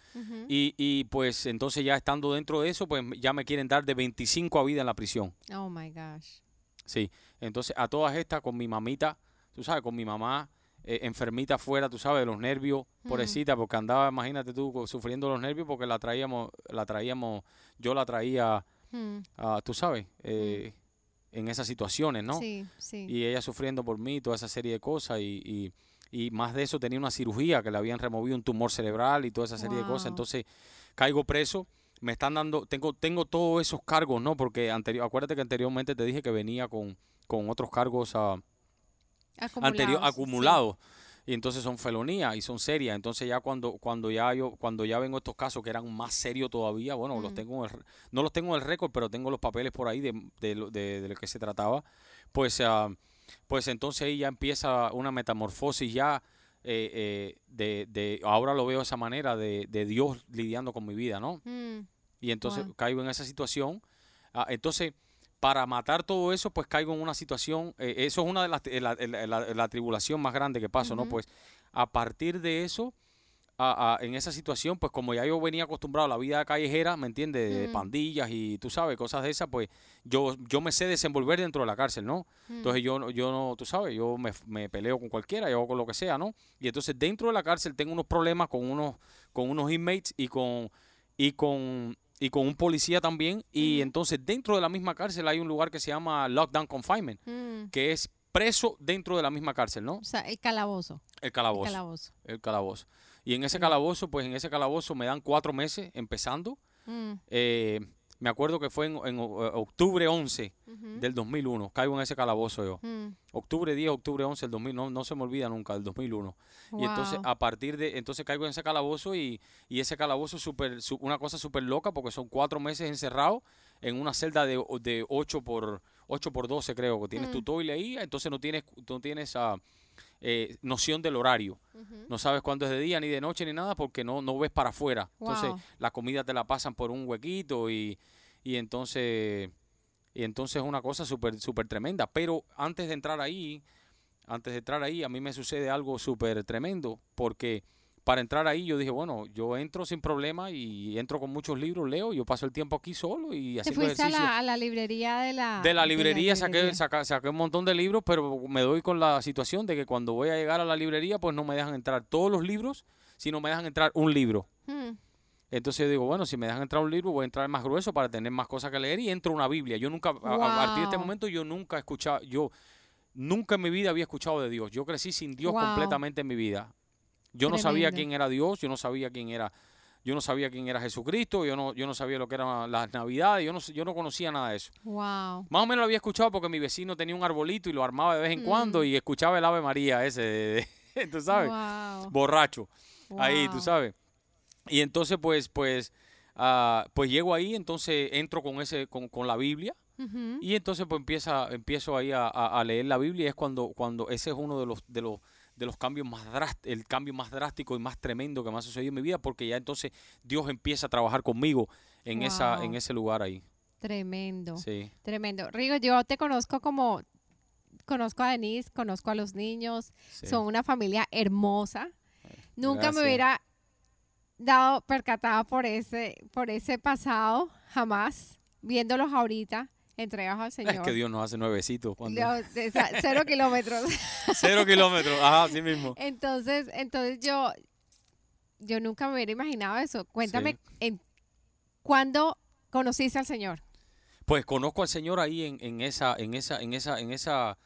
y, 0.47 0.74
y, 0.77 1.03
pues 1.05 1.45
entonces 1.45 1.83
ya 1.83 1.95
estando 1.95 2.33
dentro 2.33 2.62
de 2.62 2.69
eso, 2.69 2.88
pues 2.88 3.03
ya 3.19 3.33
me 3.33 3.45
quieren 3.45 3.67
dar 3.67 3.85
de 3.85 3.93
25 3.93 4.59
a 4.59 4.63
vida 4.63 4.81
en 4.81 4.88
la 4.88 4.93
prisión. 4.93 5.33
Oh 5.53 5.69
my 5.69 5.91
gosh. 5.91 6.39
Sí, 6.85 7.12
entonces 7.41 7.75
a 7.77 7.88
todas 7.88 8.15
estas 8.15 8.41
con 8.41 8.55
mi 8.55 8.67
mamita, 8.67 9.17
tú 9.53 9.63
sabes, 9.63 9.81
con 9.81 9.95
mi 9.95 10.05
mamá 10.05 10.50
eh, 10.83 11.00
enfermita 11.01 11.55
afuera, 11.55 11.89
tú 11.89 11.97
sabes, 11.97 12.21
de 12.21 12.25
los 12.27 12.38
nervios, 12.38 12.85
pobrecita, 13.07 13.55
porque 13.55 13.75
andaba, 13.75 14.07
imagínate 14.07 14.53
tú, 14.53 14.85
sufriendo 14.85 15.27
los 15.27 15.41
nervios 15.41 15.65
porque 15.67 15.88
la 15.88 15.97
traíamos, 15.97 16.51
la 16.69 16.85
traíamos, 16.85 17.43
yo 17.79 17.93
la 17.95 18.05
traía, 18.05 18.63
tú 19.63 19.74
sabes, 19.74 20.05
eh, 20.24 20.74
en 21.35 21.47
esas 21.47 21.67
situaciones, 21.67 22.23
¿no? 22.23 22.39
Sí, 22.39 22.65
sí. 22.77 23.05
Y 23.09 23.25
ella 23.25 23.41
sufriendo 23.41 23.83
por 23.83 23.97
mí, 23.97 24.21
toda 24.21 24.35
esa 24.35 24.47
serie 24.47 24.71
de 24.71 24.79
cosas 24.79 25.19
y 25.19 25.71
y 26.15 26.31
más 26.31 26.53
de 26.53 26.63
eso 26.63 26.79
tenía 26.79 26.97
una 26.97 27.11
cirugía 27.11 27.61
que 27.61 27.69
le 27.71 27.77
habían 27.77 27.99
removido 27.99 28.37
un 28.37 28.43
tumor 28.43 28.71
cerebral 28.71 29.25
y 29.25 29.31
toda 29.31 29.45
esa 29.45 29.57
serie 29.57 29.79
de 29.79 29.83
cosas. 29.83 30.07
Entonces 30.07 30.45
caigo 30.95 31.25
preso, 31.25 31.67
me 31.99 32.13
están 32.13 32.35
dando, 32.35 32.65
tengo, 32.65 32.93
tengo 32.93 33.25
todos 33.25 33.61
esos 33.61 33.81
cargos, 33.83 34.21
¿no? 34.21 34.37
Porque 34.37 34.71
anterior, 34.71 35.05
acuérdate 35.05 35.35
que 35.35 35.41
anteriormente 35.41 35.93
te 35.93 36.05
dije 36.05 36.21
que 36.21 36.31
venía 36.31 36.69
con, 36.69 36.97
con 37.27 37.49
otros 37.49 37.69
cargos 37.69 38.15
uh, 38.15 38.41
anterior, 39.61 39.99
acumulados. 40.01 40.77
Y 41.25 41.34
entonces 41.34 41.63
son 41.63 41.77
felonías 41.77 42.36
y 42.36 42.41
son 42.41 42.60
serias. 42.60 42.96
Entonces 42.96 43.27
ya 43.27 43.39
cuando, 43.39 43.74
cuando 43.74 44.12
ya 44.12 44.34
yo, 44.34 44.51
cuando 44.51 44.86
ya 44.86 45.00
vengo 45.00 45.17
estos 45.17 45.36
casos 45.36 45.63
que 45.63 45.72
eran 45.72 45.91
más 45.91 46.13
serios 46.13 46.50
todavía, 46.50 46.96
bueno, 46.96 47.20
los 47.20 47.34
tengo 47.34 47.67
no 48.12 48.22
los 48.22 48.32
tengo 48.32 48.55
en 48.55 48.62
el 48.62 48.67
récord, 48.67 48.91
pero 48.91 49.10
tengo 49.10 49.32
los 49.32 49.39
papeles 49.39 49.72
por 49.72 49.88
ahí 49.88 50.01
de, 50.01 50.13
de, 50.39 50.55
de, 50.72 51.08
lo 51.10 51.15
que 51.15 51.27
se 51.27 51.39
trataba. 51.39 51.84
Pues 52.32 52.60
uh, 52.60 52.96
pues 53.48 53.67
entonces 53.67 54.03
ahí 54.03 54.17
ya 54.17 54.27
empieza 54.27 54.91
una 54.94 55.12
metamorfosis 55.12 55.91
ya 55.91 56.22
eh, 56.67 56.91
eh, 56.94 57.38
de, 57.48 57.86
de, 57.89 58.20
ahora 58.24 58.55
lo 58.55 58.65
veo 58.65 58.79
de 58.79 58.84
esa 58.84 58.98
manera, 58.98 59.36
de, 59.36 59.67
de 59.70 59.86
Dios 59.86 60.25
lidiando 60.32 60.74
con 60.74 60.86
mi 60.86 60.96
vida, 60.96 61.20
¿no? 61.20 61.41
Mm. 61.44 61.82
Y 62.20 62.32
entonces 62.32 62.65
caigo 62.75 63.03
en 63.03 63.10
esa 63.10 63.24
situación. 63.24 63.84
Ah, 64.34 64.48
entonces, 64.50 64.94
para 65.39 65.65
matar 65.65 66.03
todo 66.03 66.33
eso, 66.33 66.49
pues 66.49 66.67
caigo 66.67 66.93
en 66.93 67.01
una 67.01 67.13
situación, 67.13 67.73
eh, 67.77 67.95
eso 67.97 68.23
es 68.23 68.27
una 68.29 68.41
de 68.43 68.47
las, 68.47 68.61
la, 69.27 69.53
la, 69.53 69.67
tribulación 69.67 70.21
más 70.21 70.33
grande 70.33 70.59
que 70.59 70.69
paso, 70.69 70.95
¿no? 70.95 71.05
Pues 71.05 71.27
a 71.71 71.85
partir 71.85 72.41
de 72.41 72.63
eso, 72.63 72.93
en 73.57 74.15
esa 74.15 74.31
situación, 74.31 74.77
pues 74.77 74.91
como 74.91 75.13
ya 75.13 75.25
yo 75.25 75.39
venía 75.39 75.63
acostumbrado 75.63 76.05
a 76.05 76.09
la 76.09 76.17
vida 76.17 76.43
callejera, 76.43 76.97
¿me 76.97 77.07
entiendes? 77.07 77.53
De 77.53 77.69
pandillas 77.69 78.29
y 78.29 78.57
tú 78.57 78.69
sabes, 78.69 78.97
cosas 78.97 79.23
de 79.23 79.29
esas, 79.29 79.47
pues 79.49 79.69
yo, 80.03 80.35
yo 80.49 80.59
me 80.59 80.71
sé 80.71 80.87
desenvolver 80.87 81.39
dentro 81.39 81.61
de 81.61 81.67
la 81.67 81.75
cárcel, 81.75 82.05
¿no? 82.05 82.25
Entonces 82.49 82.83
yo, 82.83 83.09
yo 83.11 83.31
no, 83.31 83.55
tú 83.57 83.65
sabes, 83.65 83.95
yo 83.95 84.17
me, 84.17 84.31
me, 84.45 84.67
peleo 84.67 84.99
con 84.99 85.07
cualquiera, 85.07 85.49
yo 85.49 85.57
hago 85.57 85.67
con 85.67 85.77
lo 85.77 85.85
que 85.85 85.93
sea, 85.93 86.17
¿no? 86.17 86.33
Y 86.59 86.67
entonces 86.67 86.97
dentro 86.97 87.27
de 87.27 87.33
la 87.33 87.43
cárcel 87.43 87.75
tengo 87.75 87.93
unos 87.93 88.05
problemas 88.05 88.49
con 88.49 88.69
unos, 88.69 88.95
con 89.31 89.49
unos 89.49 89.71
inmates 89.71 90.13
y 90.17 90.27
con, 90.27 90.69
y 91.15 91.31
con, 91.31 91.95
y 92.19 92.29
con 92.29 92.48
un 92.48 92.55
policía 92.55 93.01
también. 93.01 93.43
Y 93.51 93.81
entonces 93.81 94.19
dentro 94.24 94.55
de 94.55 94.62
la 94.62 94.69
misma 94.69 94.95
cárcel 94.95 95.27
hay 95.27 95.39
un 95.39 95.48
lugar 95.48 95.72
que 95.72 95.79
se 95.79 95.91
llama 95.91 96.27
Lockdown 96.27 96.67
Confinement, 96.67 97.19
mm. 97.25 97.69
que 97.72 97.91
es 97.91 98.10
preso 98.31 98.75
dentro 98.79 99.15
de 99.15 99.24
la 99.24 99.31
misma 99.31 99.53
cárcel, 99.53 99.86
¿no? 99.86 99.95
O 99.98 100.03
sea, 100.03 100.22
el 100.22 100.39
calabozo. 100.39 101.01
El 101.22 101.31
calabozo. 101.31 101.65
El 101.65 101.72
calabozo. 101.72 102.13
El 102.25 102.41
calabozo. 102.41 102.88
Y 103.24 103.34
en 103.34 103.43
ese 103.43 103.60
calabozo, 103.60 104.10
pues 104.10 104.25
en 104.25 104.36
ese 104.36 104.50
calabozo 104.50 104.93
me 104.93 105.05
dan 105.05 105.22
cuatro 105.22 105.53
meses 105.53 105.89
empezando. 105.93 106.60
Mm. 106.86 107.13
Eh, 107.27 107.79
me 108.19 108.29
acuerdo 108.29 108.60
que 108.60 108.69
fue 108.69 108.86
en, 108.86 109.17
octubre 109.19 110.07
11 110.07 110.53
del 111.00 111.13
2001. 111.13 111.69
Caigo 111.72 111.95
en 111.95 112.01
ese 112.01 112.15
calabozo 112.15 112.63
yo. 112.63 112.79
Mm. 112.81 113.15
Octubre 113.34 113.75
10, 113.75 113.89
octubre 113.89 114.24
11 114.24 114.45
del 114.45 114.51
2000. 114.51 114.75
No, 114.75 114.89
no 114.89 115.03
se 115.03 115.15
me 115.15 115.24
olvida 115.24 115.50
nunca, 115.50 115.74
del 115.74 115.84
2001. 115.84 116.36
Y 116.79 116.86
entonces, 116.86 117.19
a 117.24 117.38
partir 117.38 117.77
de... 117.77 117.98
Entonces 117.98 118.25
caigo 118.25 118.45
en 118.45 118.51
ese 118.51 118.63
calabozo 118.63 119.15
y, 119.15 119.41
y 119.67 119.79
ese 119.79 119.98
calabozo 119.98 120.38
es 120.38 120.43
super, 120.43 120.77
una 121.01 121.17
cosa 121.17 121.38
súper 121.38 121.63
loca 121.63 121.91
porque 121.91 122.12
son 122.12 122.27
cuatro 122.27 122.60
meses 122.60 122.89
encerrado 122.89 123.43
en 123.81 124.00
una 124.00 124.13
celda 124.13 124.45
de, 124.45 124.63
de 124.81 125.05
8 125.07 125.41
por 125.41 125.81
8 126.07 126.31
por 126.31 126.48
12 126.48 126.75
creo 126.75 127.01
que 127.01 127.07
tienes 127.07 127.31
tu 127.31 127.39
mm. 127.39 127.43
toile 127.43 127.74
ahí, 127.74 127.98
entonces 127.98 128.31
no 128.31 128.39
tienes 128.39 128.63
no 128.88 129.00
tienes 129.00 129.36
uh, 129.36 129.60
eh, 130.22 130.57
noción 130.62 131.01
del 131.01 131.15
horario. 131.15 131.60
No 132.07 132.17
sabes 132.17 132.41
cuándo 132.41 132.65
es 132.65 132.72
de 132.72 132.79
día, 132.79 133.00
ni 133.00 133.07
de 133.07 133.22
noche, 133.22 133.45
ni 133.45 133.53
nada, 133.53 133.75
porque 133.75 134.03
no, 134.03 134.22
no 134.22 134.38
ves 134.38 134.51
para 134.51 134.69
afuera. 134.69 135.10
Entonces, 135.19 135.51
la 135.79 135.91
comida 135.91 136.24
te 136.24 136.34
la 136.34 136.45
pasan 136.45 136.74
por 136.74 136.91
un 136.91 137.07
huequito 137.07 137.69
y, 137.69 138.00
y 138.43 138.55
entonces 138.55 139.50
y 140.13 140.24
entonces 140.24 140.57
es 140.57 140.67
una 140.67 140.81
cosa 140.81 141.05
súper 141.05 141.39
súper 141.39 141.67
tremenda. 141.67 142.07
Pero 142.07 142.45
antes 142.55 142.88
de 142.88 142.93
entrar 142.93 143.19
ahí, 143.19 143.62
antes 144.27 144.53
de 144.53 144.60
entrar 144.60 144.81
ahí, 144.81 145.03
a 145.03 145.10
mí 145.10 145.19
me 145.19 145.34
sucede 145.34 145.69
algo 145.69 146.00
súper 146.00 146.43
tremendo, 146.43 147.00
porque 147.15 147.63
para 148.05 148.21
entrar 148.21 148.47
ahí 148.47 148.65
yo 148.65 148.77
dije, 148.77 148.91
bueno, 148.91 149.25
yo 149.33 149.57
entro 149.57 149.83
sin 149.83 150.00
problema 150.00 150.51
y 150.51 150.97
entro 151.00 151.19
con 151.19 151.31
muchos 151.31 151.57
libros, 151.59 151.89
leo, 151.89 152.13
yo 152.13 152.24
paso 152.24 152.45
el 152.45 152.51
tiempo 152.51 152.75
aquí 152.75 152.93
solo 152.93 153.33
y 153.33 153.57
así 153.57 153.74
fuiste 153.74 154.03
a 154.03 154.09
la, 154.09 154.38
a 154.38 154.41
la, 154.43 154.57
librería 154.57 155.21
de 155.21 155.33
la... 155.33 155.62
De 155.63 155.74
la 155.74 155.88
librería, 155.88 156.35
saqué, 156.35 156.71
saqué, 156.75 157.29
un 157.29 157.35
montón 157.35 157.65
de 157.65 157.74
libros, 157.74 158.03
pero 158.05 158.47
me 158.47 158.62
doy 158.62 158.83
con 158.83 159.00
la 159.00 159.24
situación 159.24 159.65
de 159.65 159.75
que 159.75 159.88
cuando 159.88 160.13
voy 160.13 160.29
a 160.29 160.35
llegar 160.35 160.62
a 160.62 160.65
la 160.65 160.75
librería, 160.75 161.17
pues 161.17 161.35
no 161.35 161.43
me 161.43 161.55
dejan 161.55 161.74
entrar 161.74 162.03
todos 162.03 162.31
los 162.31 162.43
libros, 162.43 162.85
sino 163.17 163.41
me 163.41 163.50
dejan 163.50 163.65
entrar 163.65 163.89
un 163.95 164.13
libro. 164.13 164.47
Hmm. 164.67 164.91
Entonces 165.50 165.88
yo 165.88 165.89
digo, 165.89 166.05
bueno, 166.05 166.27
si 166.27 166.38
me 166.38 166.45
dejan 166.45 166.62
entrar 166.62 166.83
un 166.83 166.91
libro, 166.91 167.12
voy 167.12 167.24
a 167.24 167.25
entrar 167.25 167.47
más 167.50 167.63
grueso 167.63 167.91
para 167.91 168.07
tener 168.07 168.31
más 168.31 168.47
cosas 168.47 168.69
que 168.69 168.79
leer 168.79 169.00
y 169.00 169.09
entro 169.09 169.33
una 169.33 169.47
Biblia. 169.47 169.77
Yo 169.77 169.89
nunca, 169.89 170.12
a, 170.12 170.13
partir 170.21 170.77
de 170.77 170.83
este 170.83 170.97
momento, 171.00 171.27
yo 171.27 171.43
nunca 171.43 171.77
he 171.77 171.79
escuchado, 171.79 172.21
yo 172.21 172.51
nunca 173.15 173.55
en 173.55 173.62
mi 173.62 173.71
vida 173.71 173.89
había 173.89 174.03
escuchado 174.03 174.41
de 174.41 174.50
Dios. 174.51 174.69
Yo 174.69 174.85
crecí 174.85 175.12
sin 175.12 175.35
Dios 175.35 175.53
completamente 175.53 176.21
en 176.21 176.27
mi 176.27 176.35
vida. 176.35 176.71
Yo 177.35 177.49
no 177.49 177.57
sabía 177.57 177.91
quién 177.91 178.11
era 178.11 178.29
Dios, 178.29 178.59
yo 178.59 178.69
no 178.69 178.77
sabía 178.77 179.09
quién 179.09 179.29
era, 179.29 179.51
yo 180.03 180.13
no 180.13 180.21
sabía 180.21 180.49
quién 180.49 180.67
era 180.67 180.79
Jesucristo, 180.79 181.45
yo 181.45 181.55
no, 181.55 181.73
yo 181.73 181.87
no 181.87 181.93
sabía 181.93 182.19
lo 182.19 182.27
que 182.27 182.35
eran 182.35 182.71
las 182.71 182.93
navidades, 182.93 183.45
yo 183.45 183.51
no, 183.51 183.59
yo 183.59 183.83
no 183.83 183.93
conocía 183.93 184.31
nada 184.31 184.49
de 184.49 184.57
eso. 184.57 184.71
Wow. 184.83 185.47
Más 185.49 185.63
o 185.63 185.65
menos 185.65 185.77
lo 185.77 185.83
había 185.83 185.97
escuchado 185.97 186.31
porque 186.31 186.47
mi 186.47 186.59
vecino 186.59 186.95
tenía 186.95 187.15
un 187.15 187.23
arbolito 187.23 187.69
y 187.69 187.73
lo 187.73 187.83
armaba 187.83 188.15
de 188.15 188.21
vez 188.21 188.31
en 188.31 188.43
mm. 188.43 188.45
cuando 188.45 188.83
y 188.83 188.95
escuchaba 188.95 189.37
el 189.37 189.45
Ave 189.45 189.61
María 189.61 190.05
ese, 190.05 190.67
tú 191.11 191.19
sabes, 191.19 191.51
borracho, 192.11 192.69
ahí, 193.17 193.49
tú 193.49 193.59
sabes. 193.59 193.93
Y 194.67 194.81
entonces, 194.81 195.17
pues, 195.21 195.49
pues, 195.49 195.91
uh, 196.35 196.87
pues 196.93 197.09
llego 197.09 197.33
ahí, 197.33 197.55
entonces 197.55 198.09
entro 198.13 198.41
con 198.41 198.61
ese, 198.61 198.87
con, 198.87 199.09
con 199.09 199.27
la 199.27 199.35
Biblia. 199.35 199.75
Y 200.41 200.55
entonces 200.55 200.85
pues 200.89 200.99
empieza, 200.99 201.47
empiezo 201.51 201.95
ahí 201.95 202.11
a, 202.11 202.27
a, 202.27 202.61
leer 202.65 202.85
la 202.85 202.97
Biblia 202.97 203.23
y 203.23 203.27
es 203.27 203.33
cuando, 203.33 203.71
cuando 203.73 204.09
ese 204.09 204.31
es 204.31 204.35
uno 204.35 204.59
de 204.59 204.65
los, 204.65 204.83
de 204.89 205.01
los, 205.01 205.21
de 205.55 205.65
los 205.65 205.77
cambios 205.77 206.07
más 206.07 206.25
drásticos, 206.31 206.71
el 206.71 206.85
cambio 206.85 207.13
más 207.13 207.31
drástico 207.31 207.75
y 207.75 207.79
más 207.79 207.97
tremendo 207.97 208.43
que 208.43 208.51
me 208.51 208.57
ha 208.57 208.62
sucedido 208.62 208.89
en 208.89 208.95
mi 208.95 209.01
vida, 209.01 209.17
porque 209.17 209.47
ya 209.47 209.57
entonces 209.57 209.91
Dios 210.24 210.50
empieza 210.50 210.88
a 210.88 210.89
trabajar 210.89 211.24
conmigo 211.24 211.69
en, 212.03 212.24
esa, 212.24 212.63
en 212.63 212.75
ese 212.75 212.94
lugar 212.94 213.22
ahí. 213.22 213.41
Tremendo. 213.79 214.57
Sí. 214.57 214.91
Tremendo. 215.01 215.50
Rigo, 215.51 215.75
yo 215.77 216.03
te 216.03 216.18
conozco 216.18 216.59
como, 216.59 217.01
conozco 217.85 218.24
a 218.24 218.31
Denise, 218.31 218.70
conozco 218.72 219.11
a 219.11 219.15
los 219.15 219.35
niños, 219.35 219.94
son 220.09 220.46
una 220.46 220.63
familia 220.63 221.07
hermosa. 221.11 221.89
Nunca 222.55 222.91
me 222.91 223.01
hubiera 223.01 223.41
dado 224.37 224.81
percatada 224.81 225.44
por 225.44 225.65
ese, 225.65 226.15
por 226.31 226.50
ese 226.50 226.77
pasado, 226.79 227.50
jamás, 227.70 228.39
viéndolos 228.61 229.13
ahorita 229.13 229.70
entregas 229.98 230.40
al 230.40 230.51
Señor. 230.51 230.75
Es 230.75 230.81
que 230.81 230.92
Dios 230.92 231.10
nos 231.10 231.24
hace 231.24 231.38
nuevecitos. 231.38 231.96
Cuando... 231.96 232.22
cero 233.01 233.24
kilómetros. 233.27 233.84
cero 234.36 234.66
kilómetros, 234.66 235.20
ajá, 235.22 235.44
así 235.46 235.62
mismo. 235.62 235.94
Entonces, 235.98 236.70
entonces 236.74 237.20
yo, 237.20 237.51
yo 238.60 238.79
nunca 238.79 239.08
me 239.08 239.16
hubiera 239.16 239.31
imaginado 239.31 239.77
eso. 239.77 240.05
Cuéntame, 240.05 240.58
en, 240.79 241.01
¿cuándo 241.81 242.38
conociste 242.70 243.20
al 243.20 243.25
Señor? 243.25 243.62
Pues 244.25 244.46
conozco 244.46 244.81
al 244.81 244.88
Señor 244.88 245.20
ahí 245.20 245.46
en, 245.46 245.58
en 245.62 245.81
esa, 245.81 246.16
en 246.18 246.34
esa, 246.34 246.60
en 246.60 246.74
esa, 246.74 247.00
en 247.00 247.12
esa, 247.12 247.58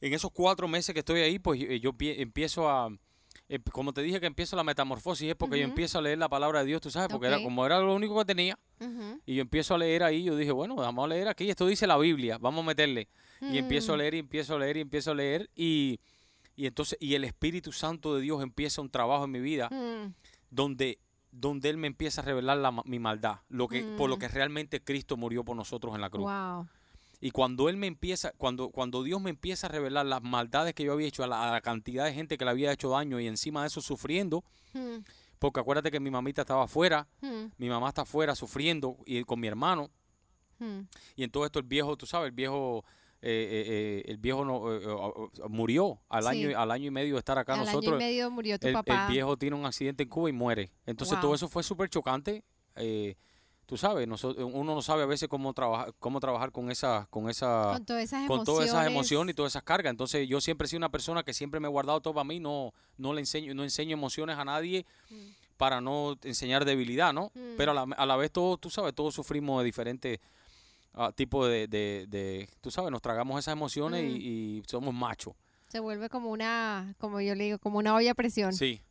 en 0.00 0.12
esos 0.12 0.30
cuatro 0.30 0.68
meses 0.68 0.92
que 0.92 1.00
estoy 1.00 1.20
ahí, 1.20 1.38
pues 1.38 1.60
eh, 1.60 1.80
yo 1.80 1.94
empiezo 1.98 2.68
a 2.68 2.90
eh, 3.48 3.58
como 3.72 3.92
te 3.92 4.02
dije 4.02 4.20
que 4.20 4.26
empiezo 4.26 4.54
la 4.54 4.62
metamorfosis 4.62 5.30
es 5.30 5.34
porque 5.34 5.58
yo 5.58 5.64
empiezo 5.64 5.98
a 5.98 6.02
leer 6.02 6.18
la 6.18 6.28
palabra 6.28 6.60
de 6.60 6.66
Dios, 6.66 6.80
tú 6.80 6.90
sabes, 6.90 7.08
porque 7.08 7.26
era 7.26 7.42
como 7.42 7.66
era 7.66 7.80
lo 7.80 7.94
único 7.94 8.16
que 8.18 8.24
tenía 8.24 8.56
y 9.26 9.34
yo 9.34 9.42
empiezo 9.42 9.74
a 9.74 9.78
leer 9.78 10.02
ahí, 10.02 10.24
yo 10.24 10.36
dije, 10.36 10.52
bueno, 10.52 10.74
vamos 10.74 11.04
a 11.04 11.08
leer 11.08 11.28
aquí, 11.28 11.50
esto 11.50 11.66
dice 11.66 11.86
la 11.86 11.98
Biblia, 11.98 12.38
vamos 12.38 12.64
a 12.64 12.66
meterle. 12.68 13.08
Y 13.40 13.58
empiezo 13.58 13.92
a 13.92 13.96
mm. 13.96 13.98
leer 13.98 14.14
y 14.14 14.18
empiezo 14.18 14.54
a 14.54 14.58
leer 14.58 14.76
y 14.76 14.80
empiezo 14.80 15.10
a 15.12 15.14
leer 15.14 15.50
y, 15.54 15.98
y 16.56 16.66
entonces 16.66 16.98
y 17.00 17.14
el 17.14 17.24
Espíritu 17.24 17.72
Santo 17.72 18.14
de 18.14 18.20
Dios 18.20 18.42
empieza 18.42 18.82
un 18.82 18.90
trabajo 18.90 19.24
en 19.24 19.30
mi 19.30 19.40
vida 19.40 19.68
mm. 19.70 20.12
donde 20.50 20.98
donde 21.32 21.70
él 21.70 21.76
me 21.76 21.86
empieza 21.86 22.20
a 22.20 22.24
revelar 22.24 22.58
la, 22.58 22.72
mi 22.84 22.98
maldad, 22.98 23.36
lo 23.48 23.68
que 23.68 23.82
por 23.96 24.10
lo 24.10 24.16
mm. 24.16 24.18
que 24.18 24.28
realmente 24.28 24.82
Cristo 24.82 25.16
murió 25.16 25.44
por 25.44 25.56
nosotros 25.56 25.94
en 25.94 26.00
la 26.00 26.10
cruz. 26.10 26.30
Y 27.22 27.32
cuando 27.32 27.68
él 27.68 27.76
me 27.76 27.86
empieza, 27.86 28.32
cuando, 28.38 28.70
cuando 28.70 29.02
Dios 29.02 29.20
me 29.20 29.30
empieza 29.30 29.66
a 29.66 29.70
revelar 29.70 30.06
las 30.06 30.22
maldades 30.22 30.74
que 30.74 30.84
yo 30.84 30.92
había 30.92 31.06
hecho, 31.06 31.22
a 31.22 31.26
la, 31.26 31.60
cantidad 31.60 32.06
de 32.06 32.14
gente 32.14 32.38
que 32.38 32.44
le 32.46 32.50
había 32.50 32.72
hecho 32.72 32.88
daño 32.88 33.20
y 33.20 33.26
encima 33.26 33.60
de 33.60 33.66
eso 33.66 33.82
sufriendo, 33.82 34.42
hmm. 34.72 34.96
Porque 35.40 35.58
acuérdate 35.58 35.90
que 35.90 35.98
mi 35.98 36.10
mamita 36.10 36.42
estaba 36.42 36.64
afuera, 36.64 37.08
hmm. 37.22 37.46
mi 37.56 37.68
mamá 37.68 37.88
está 37.88 38.02
afuera 38.02 38.36
sufriendo 38.36 38.98
y 39.06 39.24
con 39.24 39.40
mi 39.40 39.48
hermano. 39.48 39.90
Hmm. 40.58 40.82
Y 41.16 41.24
en 41.24 41.30
todo 41.30 41.46
esto 41.46 41.58
el 41.58 41.64
viejo, 41.64 41.96
tú 41.96 42.06
sabes, 42.06 42.28
el 42.28 42.34
viejo 42.34 42.84
eh, 43.22 43.28
eh, 43.28 43.64
eh, 43.68 44.12
el 44.12 44.18
viejo 44.18 44.44
no, 44.44 45.30
murió 45.48 46.00
al 46.08 46.26
año 46.26 46.58
al 46.58 46.70
año 46.70 46.86
y 46.86 46.90
medio 46.90 47.14
de 47.14 47.18
estar 47.18 47.38
acá 47.38 47.54
al 47.54 47.60
nosotros. 47.60 47.94
Año 47.94 47.96
y 47.96 47.98
medio 47.98 48.30
murió 48.30 48.58
tu 48.58 48.68
el, 48.68 48.74
papá. 48.74 49.06
El 49.06 49.12
viejo 49.12 49.36
tiene 49.38 49.56
un 49.56 49.64
accidente 49.64 50.02
en 50.02 50.08
Cuba 50.10 50.28
y 50.28 50.32
muere. 50.32 50.70
Entonces 50.84 51.18
todo 51.20 51.34
eso 51.34 51.48
fue 51.48 51.62
súper 51.62 51.88
chocante. 51.88 52.44
Eh, 53.70 53.74
tú 53.74 53.76
sabes, 53.76 54.08
uno 54.36 54.74
no 54.74 54.82
sabe 54.82 55.04
a 55.04 55.06
veces 55.06 55.28
cómo 55.28 55.52
trabajar, 55.52 55.94
cómo 56.00 56.18
trabajar 56.18 56.50
con 56.50 56.70
esa, 56.70 57.06
con 57.08 57.30
esa, 57.30 57.72
con 57.72 57.84
todas 57.84 58.02
esas, 58.02 58.26
con 58.26 58.44
todas 58.44 58.68
esas 58.68 58.86
emociones 58.86 59.32
y 59.32 59.36
todas 59.36 59.52
esas 59.52 59.62
cargas. 59.62 59.90
Entonces 59.90 60.28
yo 60.28 60.40
siempre 60.40 60.66
he 60.66 60.68
sido 60.68 60.78
una 60.78 60.90
persona 60.90 61.22
que 61.22 61.32
siempre 61.32 61.60
me 61.60 61.68
he 61.68 61.70
guardado 61.70 62.00
todo 62.00 62.14
para 62.14 62.24
mí, 62.24 62.40
no, 62.40 62.74
no 62.98 63.12
le 63.12 63.20
enseño, 63.20 63.54
no 63.54 63.62
enseño 63.62 63.92
emociones 63.92 64.36
a 64.38 64.44
nadie 64.44 64.84
mm. 65.08 65.56
para 65.56 65.80
no 65.80 66.16
enseñar 66.24 66.64
debilidad, 66.64 67.12
¿no? 67.12 67.30
Mm. 67.34 67.56
Pero 67.56 67.70
a 67.70 67.74
la, 67.74 67.82
a 67.96 68.06
la, 68.06 68.16
vez 68.16 68.32
todos, 68.32 68.60
tú 68.60 68.70
sabes, 68.70 68.92
todos 68.92 69.14
sufrimos 69.14 69.60
de 69.60 69.64
diferentes 69.64 70.18
uh, 70.94 71.12
tipos 71.12 71.48
de, 71.48 71.68
de, 71.68 72.48
tú 72.60 72.70
sabes, 72.70 72.90
nos 72.90 73.02
tragamos 73.02 73.38
esas 73.38 73.52
emociones 73.52 74.02
y, 74.04 74.62
mm. 74.62 74.68
somos 74.68 74.92
machos. 74.92 75.34
Se 75.68 75.78
vuelve 75.78 76.08
como 76.08 76.30
una, 76.30 76.96
como 76.98 77.20
yo 77.20 77.36
le 77.36 77.44
digo, 77.44 77.58
como 77.58 77.78
una 77.78 77.94
olla 77.94 78.08
de 78.08 78.14
presión. 78.16 78.52
Sí. 78.52 78.82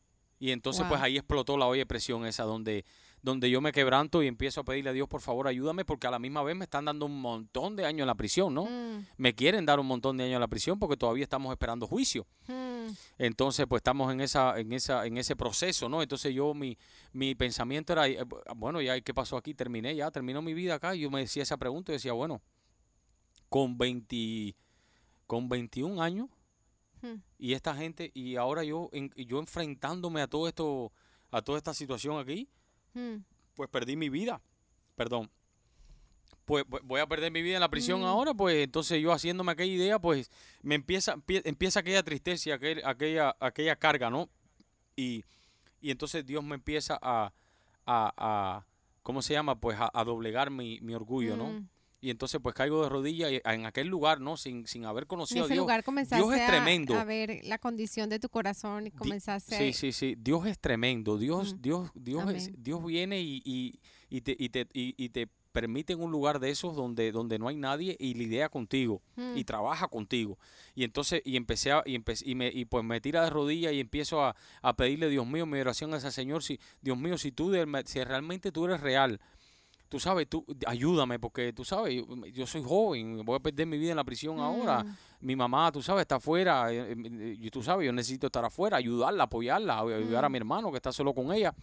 Y 0.42 0.52
entonces 0.52 0.86
pues 0.88 1.02
ahí 1.02 1.18
explotó 1.18 1.58
la 1.58 1.66
olla 1.66 1.80
de 1.80 1.86
presión 1.86 2.26
esa 2.26 2.44
donde 2.44 2.86
donde 3.22 3.50
yo 3.50 3.62
me 3.62 3.72
quebranto 3.72 4.24
y 4.24 4.28
empiezo 4.28 4.62
a 4.62 4.64
pedirle 4.64 4.92
a 4.92 4.94
Dios, 4.94 5.08
por 5.08 5.22
favor, 5.22 5.48
ayúdame, 5.48 5.86
porque 5.86 6.08
a 6.08 6.12
la 6.12 6.20
misma 6.20 6.42
vez 6.44 6.56
me 6.56 6.64
están 6.64 6.86
dando 6.86 7.06
un 7.06 7.20
montón 7.20 7.76
de 7.76 7.86
años 7.86 8.02
en 8.02 8.08
la 8.08 8.16
prisión, 8.16 8.54
¿no? 8.54 8.66
Mm. 8.66 9.06
Me 9.18 9.36
quieren 9.36 9.66
dar 9.66 9.80
un 9.80 9.88
montón 9.88 10.18
de 10.18 10.24
años 10.24 10.36
en 10.36 10.42
la 10.42 10.48
prisión 10.48 10.80
porque 10.80 10.96
todavía 10.96 11.24
estamos 11.24 11.52
esperando 11.52 11.88
juicio. 11.88 12.26
Mm. 12.48 12.88
Entonces, 13.18 13.66
pues 13.68 13.82
estamos 13.82 14.12
en 14.12 14.22
esa, 14.22 14.60
en 14.60 14.72
esa, 14.72 15.06
en 15.06 15.18
ese 15.18 15.36
proceso, 15.36 15.90
¿no? 15.90 16.02
Entonces 16.02 16.34
yo 16.34 16.54
mi, 16.54 16.78
mi 17.12 17.36
pensamiento 17.36 17.94
era, 17.94 18.08
eh, 18.08 18.24
bueno, 18.56 18.82
ya 18.82 19.00
qué 19.02 19.14
pasó 19.14 19.38
aquí, 19.38 19.54
terminé 19.54 19.96
ya, 19.96 20.12
terminó 20.12 20.42
mi 20.42 20.54
vida 20.54 20.76
acá. 20.76 20.96
Y 20.96 21.02
yo 21.02 21.12
me 21.12 21.20
decía 21.20 21.44
esa 21.44 21.58
pregunta 21.58 21.92
y 21.92 21.96
decía, 21.96 22.14
bueno, 22.14 22.42
con 23.50 23.78
20, 23.78 24.56
con 25.28 25.50
21 25.50 26.02
años 26.02 26.30
hmm. 27.02 27.16
y 27.38 27.54
esta 27.54 27.76
gente, 27.76 28.12
y 28.14 28.36
ahora 28.36 28.64
yo, 28.64 28.90
yo 29.16 29.40
enfrentándome 29.40 30.22
a 30.22 30.28
todo 30.28 30.48
esto, 30.48 30.94
a 31.32 31.42
toda 31.42 31.58
esta 31.58 31.74
situación 31.74 32.20
aquí, 32.20 32.50
Hmm. 32.94 33.18
Pues 33.56 33.70
perdí 33.70 33.96
mi 33.96 34.10
vida. 34.10 34.42
Perdón. 34.96 35.30
Pues, 36.46 36.66
voy 36.68 37.00
a 37.00 37.06
perder 37.06 37.32
mi 37.32 37.44
vida 37.44 37.56
en 37.56 37.62
la 37.62 37.70
prisión 37.70 38.02
hmm. 38.02 38.06
ahora, 38.06 38.34
pues 38.34 38.56
entonces 38.64 39.02
yo 39.02 39.12
haciéndome 39.12 39.52
aquella 39.52 39.72
idea, 39.72 40.00
pues 40.00 40.32
me 40.64 40.74
empieza, 40.74 41.16
empieza 41.28 41.82
aquella 41.82 42.02
tristeza, 42.02 42.56
aquella, 42.56 42.90
aquella, 42.90 43.36
aquella 43.40 43.76
carga, 43.76 44.10
¿no? 44.10 44.30
Y, 44.96 45.24
y 45.80 45.92
entonces 45.92 46.26
Dios 46.26 46.44
me 46.44 46.56
empieza 46.56 46.98
a, 47.02 47.32
a, 47.86 48.14
a 48.18 48.66
¿cómo 49.04 49.22
se 49.22 49.34
llama? 49.34 49.60
Pues 49.60 49.78
a, 49.80 50.04
doblegar 50.04 50.50
mi, 50.50 50.80
mi 50.82 50.96
orgullo, 50.96 51.38
¿no? 51.38 51.64
Y 52.02 52.10
entonces 52.10 52.40
pues 52.42 52.56
caigo 52.56 52.84
de 52.84 52.90
rodillas 52.90 53.32
y, 53.32 53.42
en 53.44 53.66
aquel 53.66 53.88
lugar, 53.88 54.22
¿no? 54.22 54.38
Sin, 54.38 54.66
sin 54.68 54.86
haber 54.86 55.06
conocido 55.06 55.46
a 55.46 55.48
Dios. 55.48 55.58
Lugar 55.58 55.84
Dios 55.84 56.34
es 56.34 56.48
tremendo. 56.48 56.96
A, 56.96 57.04
ver 57.04 57.42
la 57.44 57.58
condición 57.58 58.10
de 58.10 58.20
tu 58.20 58.30
corazón 58.30 58.88
y 58.88 58.92
comenzaste 58.92 59.58
Sí, 59.58 59.74
sí, 59.74 59.92
sí. 59.92 60.16
Dios 60.18 60.46
es 60.46 60.60
tremendo. 60.60 61.18
Dios, 61.18 61.56
mm. 61.56 61.62
Dios, 61.62 61.92
Dios, 61.96 62.50
Dios 62.58 62.86
viene 62.86 63.20
y, 63.22 63.42
y, 63.44 63.80
y 64.10 64.22
te, 64.22 64.36
y, 64.38 64.50
te, 64.50 64.68
y, 64.74 65.10
te 65.10 65.28
permite 65.52 65.94
en 65.94 66.02
un 66.02 66.12
lugar 66.12 66.40
de 66.40 66.52
esos 66.52 66.76
donde, 66.76 67.12
donde 67.12 67.38
no 67.40 67.48
hay 67.48 67.56
nadie 67.56 67.98
y 68.00 68.14
lidia 68.14 68.50
contigo 68.50 69.02
y 69.36 69.42
mm. 69.42 69.46
trabaja 69.46 69.88
contigo. 69.88 70.38
Y 70.76 70.84
entonces, 70.84 71.22
y 71.26 71.36
empecé 71.36 71.72
a, 71.72 71.84
y, 71.86 71.96
empecé, 71.96 72.24
y, 72.30 72.36
me, 72.36 72.48
y 72.48 72.66
pues 72.66 72.84
me 72.84 73.02
tira 73.02 73.24
de 73.24 73.30
rodillas 73.30 73.74
y 73.74 73.80
empiezo 73.80 74.24
a, 74.24 74.36
a 74.62 74.76
pedirle, 74.76 75.10
Dios 75.10 75.28
mío, 75.28 75.46
mi 75.46 75.60
oración 75.60 75.94
a 75.94 75.98
ese 75.98 76.12
Señor, 76.12 76.44
si, 76.44 76.60
Dios 76.82 76.98
mío, 76.98 77.18
si 77.18 77.32
tú, 77.32 77.54
si 77.86 78.04
realmente 78.04 78.52
tú 78.52 78.66
eres 78.66 78.80
real, 78.80 79.20
tú 79.90 80.00
sabes, 80.00 80.30
tú 80.30 80.46
ayúdame 80.68 81.20
porque 81.20 81.52
tú 81.52 81.66
sabes, 81.66 82.04
yo, 82.32 82.46
soy 82.46 82.64
joven, 82.64 83.26
voy 83.26 83.36
a 83.36 83.40
perder 83.40 83.66
mi 83.66 83.78
vida 83.78 83.92
en 83.92 83.98
la 83.98 84.04
prisión 84.04 84.40
ahora. 84.40 84.84
Mm. 84.84 84.98
Mi 85.22 85.36
mamá, 85.36 85.72
tú 85.72 85.82
sabes, 85.82 86.02
está 86.02 86.16
afuera, 86.16 86.72
eh, 86.72 86.92
eh, 86.92 87.36
y 87.40 87.50
tú 87.50 87.64
sabes, 87.64 87.88
yo 87.88 87.92
necesito 87.92 88.28
estar 88.28 88.46
afuera, 88.46 88.78
ayudarla, 88.78 89.24
apoyarla, 89.24 89.80
ayudar 89.80 90.24
a 90.24 90.30
mm. 90.30 90.32
mi 90.32 90.38
hermano 90.38 90.72
que 90.72 90.78
está 90.78 90.92
solo 90.94 91.14
con 91.14 91.34
ella. 91.34 91.54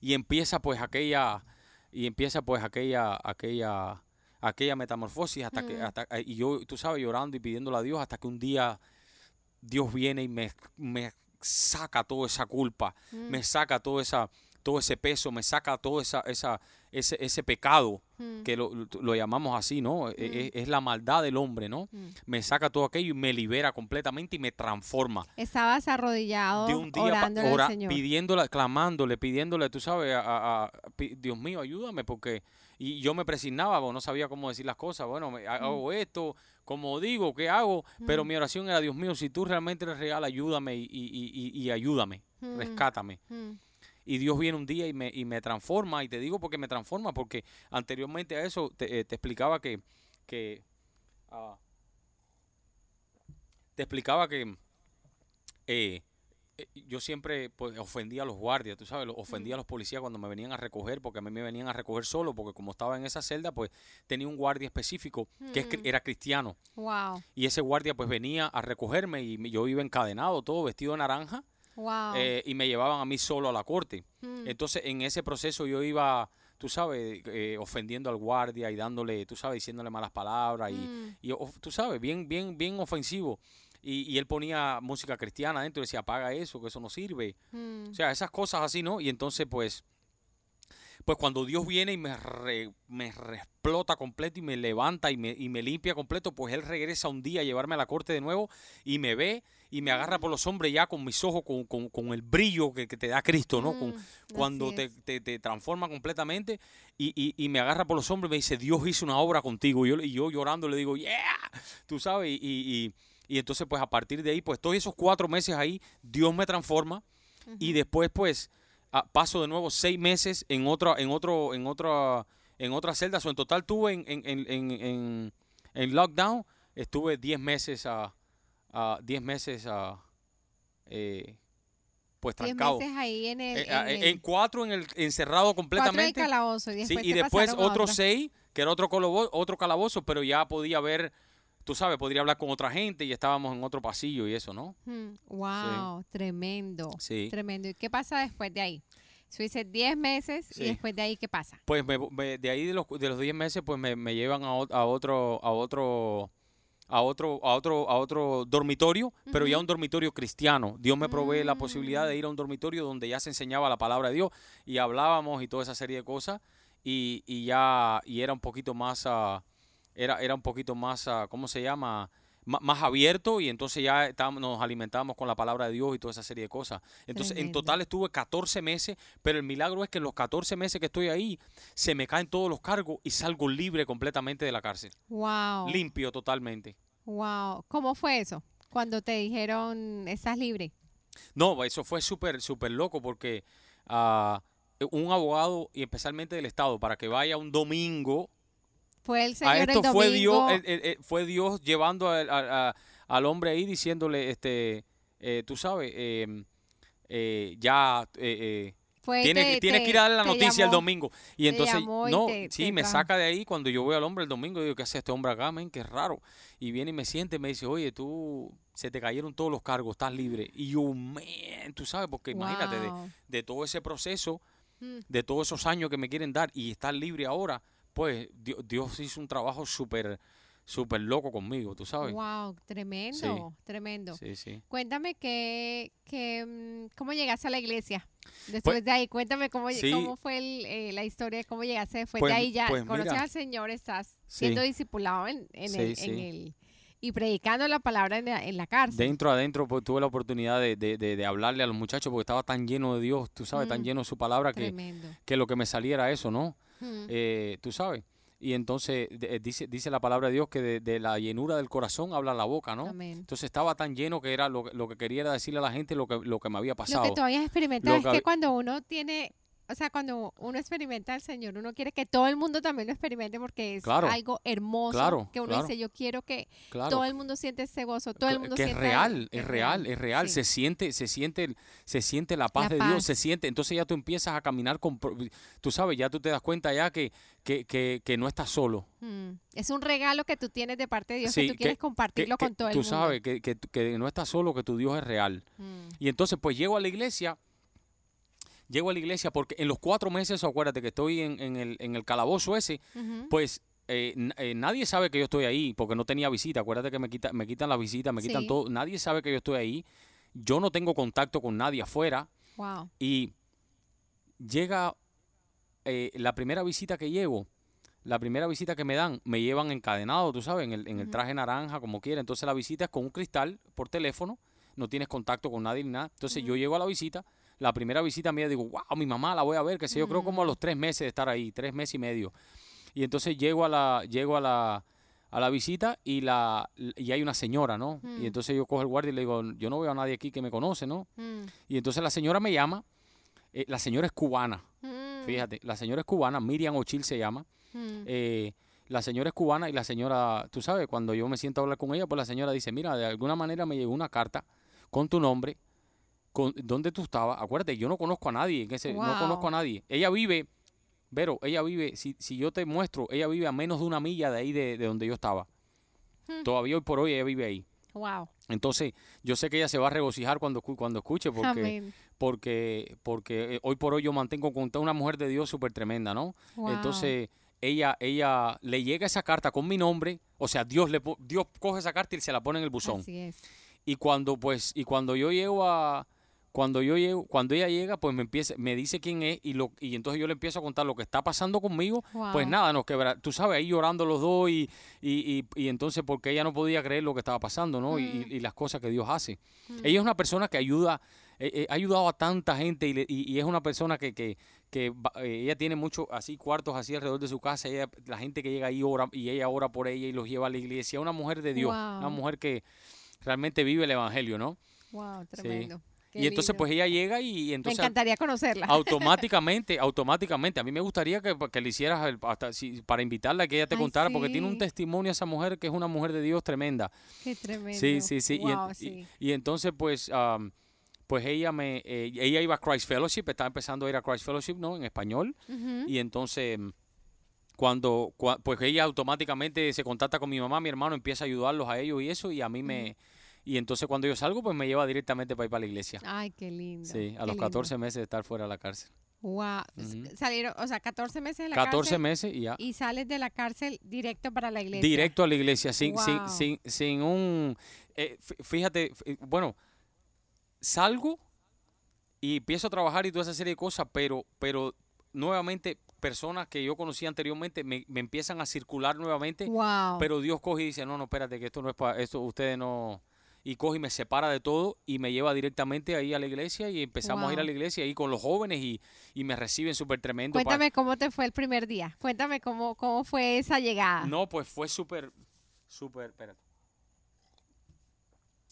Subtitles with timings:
[0.00, 1.42] Y empieza pues aquella
[1.90, 4.02] y empieza pues aquella aquella
[4.40, 5.82] aquella metamorfosis hasta que mm.
[5.82, 8.78] hasta eh, y yo tú sabes llorando y pidiéndole a Dios hasta que un día
[9.62, 14.28] Dios viene y me, me saca toda esa culpa, me saca toda esa
[14.64, 18.42] todo ese peso, me saca todo esa, esa, ese, ese pecado, mm.
[18.42, 20.08] que lo, lo, llamamos así, ¿no?
[20.08, 20.58] E, e, mm.
[20.58, 21.88] Es, la maldad del hombre, ¿no?
[21.92, 22.08] Mm.
[22.26, 25.26] Me saca todo aquello y me libera completamente y me transforma.
[25.36, 27.90] Estabas arrodillado, de un día orando al Señor.
[27.90, 32.42] pidiéndole, clamándole, pidiéndole, tú sabes, a, Dios mío, ayúdame, porque
[32.76, 36.98] y yo me presignaba, no sabía cómo decir las cosas, bueno, me, hago esto, como
[36.98, 37.84] digo, ¿qué hago?
[38.04, 41.62] Pero mi oración era, Dios mío, si tú realmente eres real, ayúdame y, y, y,
[41.62, 43.20] y ayúdame, rescátame
[44.04, 46.68] y Dios viene un día y me, y me transforma, y te digo porque me
[46.68, 49.80] transforma, porque anteriormente a eso te, eh, explicaba que,
[50.26, 50.62] que
[51.30, 51.56] ah,
[53.74, 54.56] te explicaba que
[55.66, 56.02] eh,
[56.56, 60.18] eh, yo siempre pues, ofendía a los guardias, tú sabes, ofendía a los policías cuando
[60.18, 62.96] me venían a recoger, porque a mí me venían a recoger solo, porque como estaba
[62.96, 63.70] en esa celda, pues
[64.06, 65.80] tenía un guardia específico que mm.
[65.86, 66.56] era cristiano.
[66.76, 67.22] Wow.
[67.34, 71.44] Y ese guardia pues venía a recogerme y yo iba encadenado, todo vestido de naranja
[72.16, 74.04] eh, y me llevaban a mí solo a la corte.
[74.20, 74.46] Hmm.
[74.46, 79.36] Entonces, en ese proceso yo iba, tú sabes, eh, ofendiendo al guardia y dándole, tú
[79.36, 81.16] sabes, diciéndole malas palabras y, hmm.
[81.22, 83.38] y tú sabes, bien, bien, bien ofensivo.
[83.82, 87.36] Y, y, él ponía música cristiana dentro y decía, apaga eso, que eso no sirve.
[87.50, 87.90] Hmm.
[87.90, 89.00] O sea, esas cosas así, ¿no?
[89.00, 89.84] Y entonces, pues,
[91.04, 92.16] pues cuando Dios viene y me,
[92.88, 97.08] me explota completo y me levanta y me, y me limpia completo, pues Él regresa
[97.08, 98.48] un día a llevarme a la corte de nuevo
[98.84, 101.88] y me ve y me agarra por los hombres ya con mis ojos, con, con,
[101.88, 103.78] con el brillo que, te da Cristo, ¿no?
[103.78, 106.60] Con, mm, cuando te, te, transforma completamente
[106.96, 109.42] y, y, y, me agarra por los hombres y me dice, Dios hizo una obra
[109.42, 109.84] contigo.
[109.84, 111.50] Y yo, y yo llorando le digo, yeah,
[111.86, 112.92] tú sabes, y, y,
[113.26, 116.46] y entonces pues a partir de ahí, pues todos esos cuatro meses ahí, Dios me
[116.46, 117.02] transforma
[117.58, 118.50] y después pues
[119.02, 122.26] paso de nuevo seis meses en otra, en otro, en otra,
[122.58, 123.18] en otra celda.
[123.24, 125.32] O en total tuve en, en, en, en,
[125.74, 128.14] en lockdown, estuve diez meses a
[129.02, 129.96] 10 meses uh,
[130.86, 131.36] eh,
[132.20, 132.78] pues trancado.
[132.78, 136.12] meses ahí en el, eh, ah, en, cuatro en el encerrado completamente.
[136.12, 139.56] Cuatro en calabozo y después, sí, y después otros seis, que era otro calabozo, otro
[139.56, 141.12] calabozo, pero ya podía ver,
[141.64, 144.76] tú sabes, podría hablar con otra gente y estábamos en otro pasillo y eso, ¿no?
[145.26, 146.90] Wow, hmm, tremendo.
[146.98, 147.28] Sí.
[147.30, 147.68] Tremendo.
[147.68, 148.82] ¿Y qué pasa después de ahí?
[149.34, 151.60] Tú dices 10 meses y después de ahí, ¿qué pasa?
[151.64, 154.84] Pues de ahí de los, de los 10 meses, pues me, me llevan a, a
[154.84, 156.30] otro, a otro
[156.86, 160.76] a otro, a otro, a otro dormitorio, pero ya un dormitorio cristiano.
[160.78, 163.78] Dios me provee la posibilidad de ir a un dormitorio donde ya se enseñaba la
[163.78, 164.30] palabra de Dios
[164.64, 166.40] y hablábamos y toda esa serie de cosas
[166.82, 169.40] y, y ya y era un poquito más, uh,
[169.94, 172.10] era, era un poquito más, uh, ¿cómo se llama?
[172.46, 176.22] más abierto y entonces ya nos alimentábamos con la palabra de Dios y toda esa
[176.22, 176.82] serie de cosas.
[177.06, 180.78] Entonces, en total estuve 14 meses, pero el milagro es que en los 14 meses
[180.78, 181.38] que estoy ahí,
[181.74, 184.92] se me caen todos los cargos y salgo libre completamente de la cárcel.
[185.08, 185.68] Wow.
[185.68, 186.76] Limpio totalmente.
[187.06, 187.64] Wow.
[187.68, 188.42] ¿Cómo fue eso?
[188.68, 190.72] Cuando te dijeron, estás libre.
[191.34, 193.44] No, eso fue súper, súper loco porque
[193.88, 194.38] uh,
[194.90, 198.30] un abogado, y especialmente del Estado, para que vaya un domingo
[199.04, 200.52] fue el Señor a esto fue Dios,
[201.02, 204.84] fue Dios llevando al hombre ahí diciéndole, este,
[205.20, 206.44] eh, tú sabes, em,
[207.08, 211.10] eh, ya eh, tienes, que ir a dar la noticia el domingo.
[211.36, 214.60] Y entonces, no, sí, me saca de ahí cuando yo voy al hombre el domingo
[214.60, 215.70] y digo, ¿qué hace este hombre acá, men?
[215.70, 216.20] Qué raro.
[216.58, 219.62] Y viene y me siente y me dice, oye, tú, se te cayeron todos los
[219.62, 220.50] cargos, estás libre.
[220.52, 221.22] Y yo, man,
[221.74, 222.90] tú sabes, porque imagínate, de,
[223.28, 224.40] de, todo ese proceso,
[224.80, 225.00] mm.
[225.08, 227.62] de todos esos años que me quieren dar y estar libre ahora,
[227.94, 230.20] pues Dios, hizo un trabajo súper
[230.66, 232.14] súper loco conmigo, tú sabes.
[232.14, 234.16] Wow, tremendo, tremendo.
[234.16, 234.62] Sí, sí.
[234.66, 238.06] Cuéntame que, que, mm, cómo llegaste a la iglesia.
[238.46, 242.20] Después pues de ahí, cuéntame cómo, cómo fue eh, la historia de cómo llegaste después
[242.20, 242.68] de pues, ahí ya.
[242.68, 246.54] Pues conoces al Señor, estás siendo discipulado en, en, el, en el
[247.02, 248.96] Y predicando la palabra en la, cárcel.
[248.96, 252.42] Dentro adentro pues, tuve la oportunidad de, de, de, hablarle a los muchachos porque estaba
[252.42, 254.94] tan lleno de Dios, tú sabes, tan lleno de su palabra que,
[255.26, 256.56] que, lo que me saliera eso, ¿no?
[256.84, 257.06] Mm.
[257.08, 258.04] Eh, tú sabes.
[258.40, 262.12] Y entonces eh, dice, dice la palabra de Dios que de, la llenura del corazón
[262.12, 262.90] habla la boca, ¿no?
[262.90, 265.94] Entonces estaba tan lleno que era lo, lo, que quería era decirle a la gente
[265.94, 267.04] lo que, lo que me había pasado.
[267.04, 269.32] Lo que tú habías experimentado es que cuando uno tiene
[269.66, 272.92] o sea, cuando uno experimenta al Señor, uno quiere que todo el mundo también lo
[272.92, 275.30] experimente porque es algo hermoso.
[275.32, 278.56] que uno dice, yo quiero que todo el mundo siente ese gozo, todo el mundo
[278.56, 280.28] que es real, es real, es real.
[280.28, 283.48] Se siente, se siente, se siente la paz de Dios, se siente.
[283.48, 284.98] Entonces ya tú empiezas a caminar con,
[285.60, 287.64] tú sabes, ya tú te das cuenta ya que, que,
[288.04, 288.86] que, no estás solo.
[289.00, 289.30] Mm.
[289.54, 292.54] Es un regalo que tú tienes de parte de Dios que tú quieres compartirlo con
[292.54, 292.88] todo el mundo.
[292.88, 295.42] Tú sabes que, que, no estás solo, que tu Dios es real.
[295.58, 295.88] Mm.
[295.98, 297.38] Y entonces pues llego a la iglesia
[298.74, 301.96] llego a la iglesia porque en los cuatro meses, acuérdate que estoy en, el, en
[301.96, 302.80] el calabozo ese,
[303.30, 306.60] pues eh, eh, nadie sabe que yo estoy ahí porque no tenía visita.
[306.60, 308.68] Acuérdate que me, quita, me quitan la visita, me quitan todo.
[308.68, 309.86] Nadie sabe que yo estoy ahí.
[310.34, 312.28] Yo no tengo contacto con nadie afuera.
[312.98, 313.32] Y
[314.38, 314.96] llega
[315.84, 317.46] eh, la primera visita que llevo,
[318.02, 321.10] la primera visita que me dan, me llevan encadenado, tú sabes, en el, en el
[321.10, 322.20] traje naranja, como quiera.
[322.20, 324.38] Entonces la visita es con un cristal por teléfono,
[324.76, 326.10] no tienes contacto con nadie ni nada.
[326.12, 327.24] Entonces yo llego a la visita
[327.64, 330.06] la primera visita mía digo, wow, mi mamá la voy a ver, que sé yo,
[330.06, 332.30] creo como a los tres meses de estar ahí, tres meses y medio.
[332.92, 334.84] Y entonces llego a la, llego a la,
[335.30, 338.00] a la visita y la y hay una señora, ¿no?
[338.20, 340.30] Y entonces yo cojo el guardia y le digo, yo no veo a nadie aquí
[340.30, 341.08] que me conoce, ¿no?
[341.66, 342.84] Y entonces la señora me llama,
[343.54, 344.62] eh, la señora es cubana,
[345.24, 347.46] fíjate, la señora es cubana, Miriam Ochil se llama.
[347.74, 348.52] Eh,
[348.88, 351.78] la señora es cubana y la señora, tú sabes, cuando yo me siento a hablar
[351.78, 354.44] con ella, pues la señora dice, mira, de alguna manera me llegó una carta
[354.90, 355.56] con tu nombre
[356.56, 357.40] ¿dónde tú estabas?
[357.40, 359.84] Acuérdate, yo no conozco a nadie, no conozco a nadie.
[359.88, 360.46] Ella vive,
[361.14, 364.32] Vero, ella vive, si, si yo te muestro, ella vive a menos de una milla
[364.32, 365.46] de ahí de, donde yo estaba.
[366.26, 366.42] Hmm.
[366.42, 367.64] Todavía hoy por hoy ella vive ahí.
[367.92, 368.28] Wow.
[368.48, 368.92] Entonces,
[369.22, 373.60] yo sé que ella se va a regocijar cuando, cuando escuche, porque, porque, porque eh,
[373.62, 376.34] hoy por hoy yo mantengo con una mujer de Dios súper tremenda, ¿no?
[376.56, 377.28] Entonces,
[377.60, 381.78] ella, ella le llega esa carta con mi nombre, o sea, Dios le Dios coge
[381.78, 383.00] esa carta y se la pone en el buzón.
[383.00, 383.40] Así es.
[383.86, 386.06] Y cuando, pues, y cuando yo llego a,
[386.54, 389.72] cuando yo llego, cuando ella llega, pues me empieza, me dice quién es y lo
[389.80, 392.04] y entonces yo le empiezo a contar lo que está pasando conmigo.
[392.32, 394.70] Pues nada, nos quebra, tú sabes, ahí llorando los dos y,
[395.02, 397.98] y, y, entonces porque ella no podía creer lo que estaba pasando, ¿no?
[397.98, 398.40] Y, mm.
[398.40, 399.40] las cosas que Dios hace.
[399.68, 399.78] Mm.
[399.82, 401.00] Ella es una persona que ayuda,
[401.40, 404.38] eh, eh, ha ayudado a tanta gente y, es una persona que, que,
[404.70, 407.66] que eh, ella tiene muchos así cuartos así alrededor de su casa.
[407.66, 410.46] Ella, la gente que llega ahí ora y ella ora por ella y los lleva
[410.46, 411.00] a la iglesia.
[411.00, 412.62] Una mujer de Dios, una mujer que
[413.22, 414.56] realmente vive el evangelio, ¿no?
[414.92, 415.82] Wow, tremendo
[416.14, 417.78] y entonces pues ella llega y, entonces...
[417.78, 418.66] Me encantaría conocerla.
[418.66, 420.60] Automáticamente, automáticamente.
[420.60, 422.50] A mí me gustaría que, que le hicieras, hasta,
[422.86, 425.88] para invitarla, que ella te contara, porque tiene un testimonio esa mujer que es una
[425.88, 426.90] mujer de Dios tremenda.
[427.22, 427.78] Qué tremendo.
[427.78, 428.40] Sí, sí, sí.
[429.18, 430.10] y, entonces pues...
[431.06, 434.24] pues ella me eh, ella iba a Christ Fellowship, estaba empezando a ir a Christ
[434.24, 434.76] Fellowship, ¿no?
[434.76, 435.36] En español.
[435.86, 436.58] Y entonces
[437.56, 441.78] cuando, pues ella automáticamente se contacta con mi mamá, mi hermano empieza a ayudarlos a
[441.78, 442.96] ellos y eso y a mí me
[443.44, 446.00] y entonces cuando yo salgo, pues me lleva directamente para ir para la iglesia.
[446.04, 446.88] Ay, qué lindo.
[446.88, 448.90] Sí, a los 14 meses de estar fuera de la cárcel.
[449.20, 449.62] Wow.
[450.16, 452.56] Salieron, o sea, 14 meses de la 14 meses y ya.
[452.58, 454.86] Y sales de la cárcel directo para la iglesia.
[454.86, 457.56] Directo a la iglesia, sin, sin, sin, sin un...
[457.96, 459.56] Eh, fíjate, bueno,
[460.60, 461.18] salgo
[462.20, 464.74] y empiezo a trabajar y toda esa serie de cosas, pero, pero
[465.12, 469.46] nuevamente personas que yo conocía anteriormente me, me empiezan a circular nuevamente.
[469.46, 469.98] Wow.
[469.98, 472.58] Pero Dios coge y dice, no, no, espérate, que esto no es para, esto ustedes
[472.58, 473.02] no
[473.46, 476.70] y coge y me separa de todo y me lleva directamente ahí a la iglesia
[476.70, 478.80] y empezamos a ir a la iglesia ahí con los jóvenes y,
[479.24, 480.34] me reciben súper tremendo.
[480.34, 481.96] Cuéntame cómo te fue el primer día.
[481.98, 484.06] Cuéntame cómo, cómo fue esa llegada.
[484.06, 485.12] No, pues fue súper,
[485.66, 486.40] súper, espérate.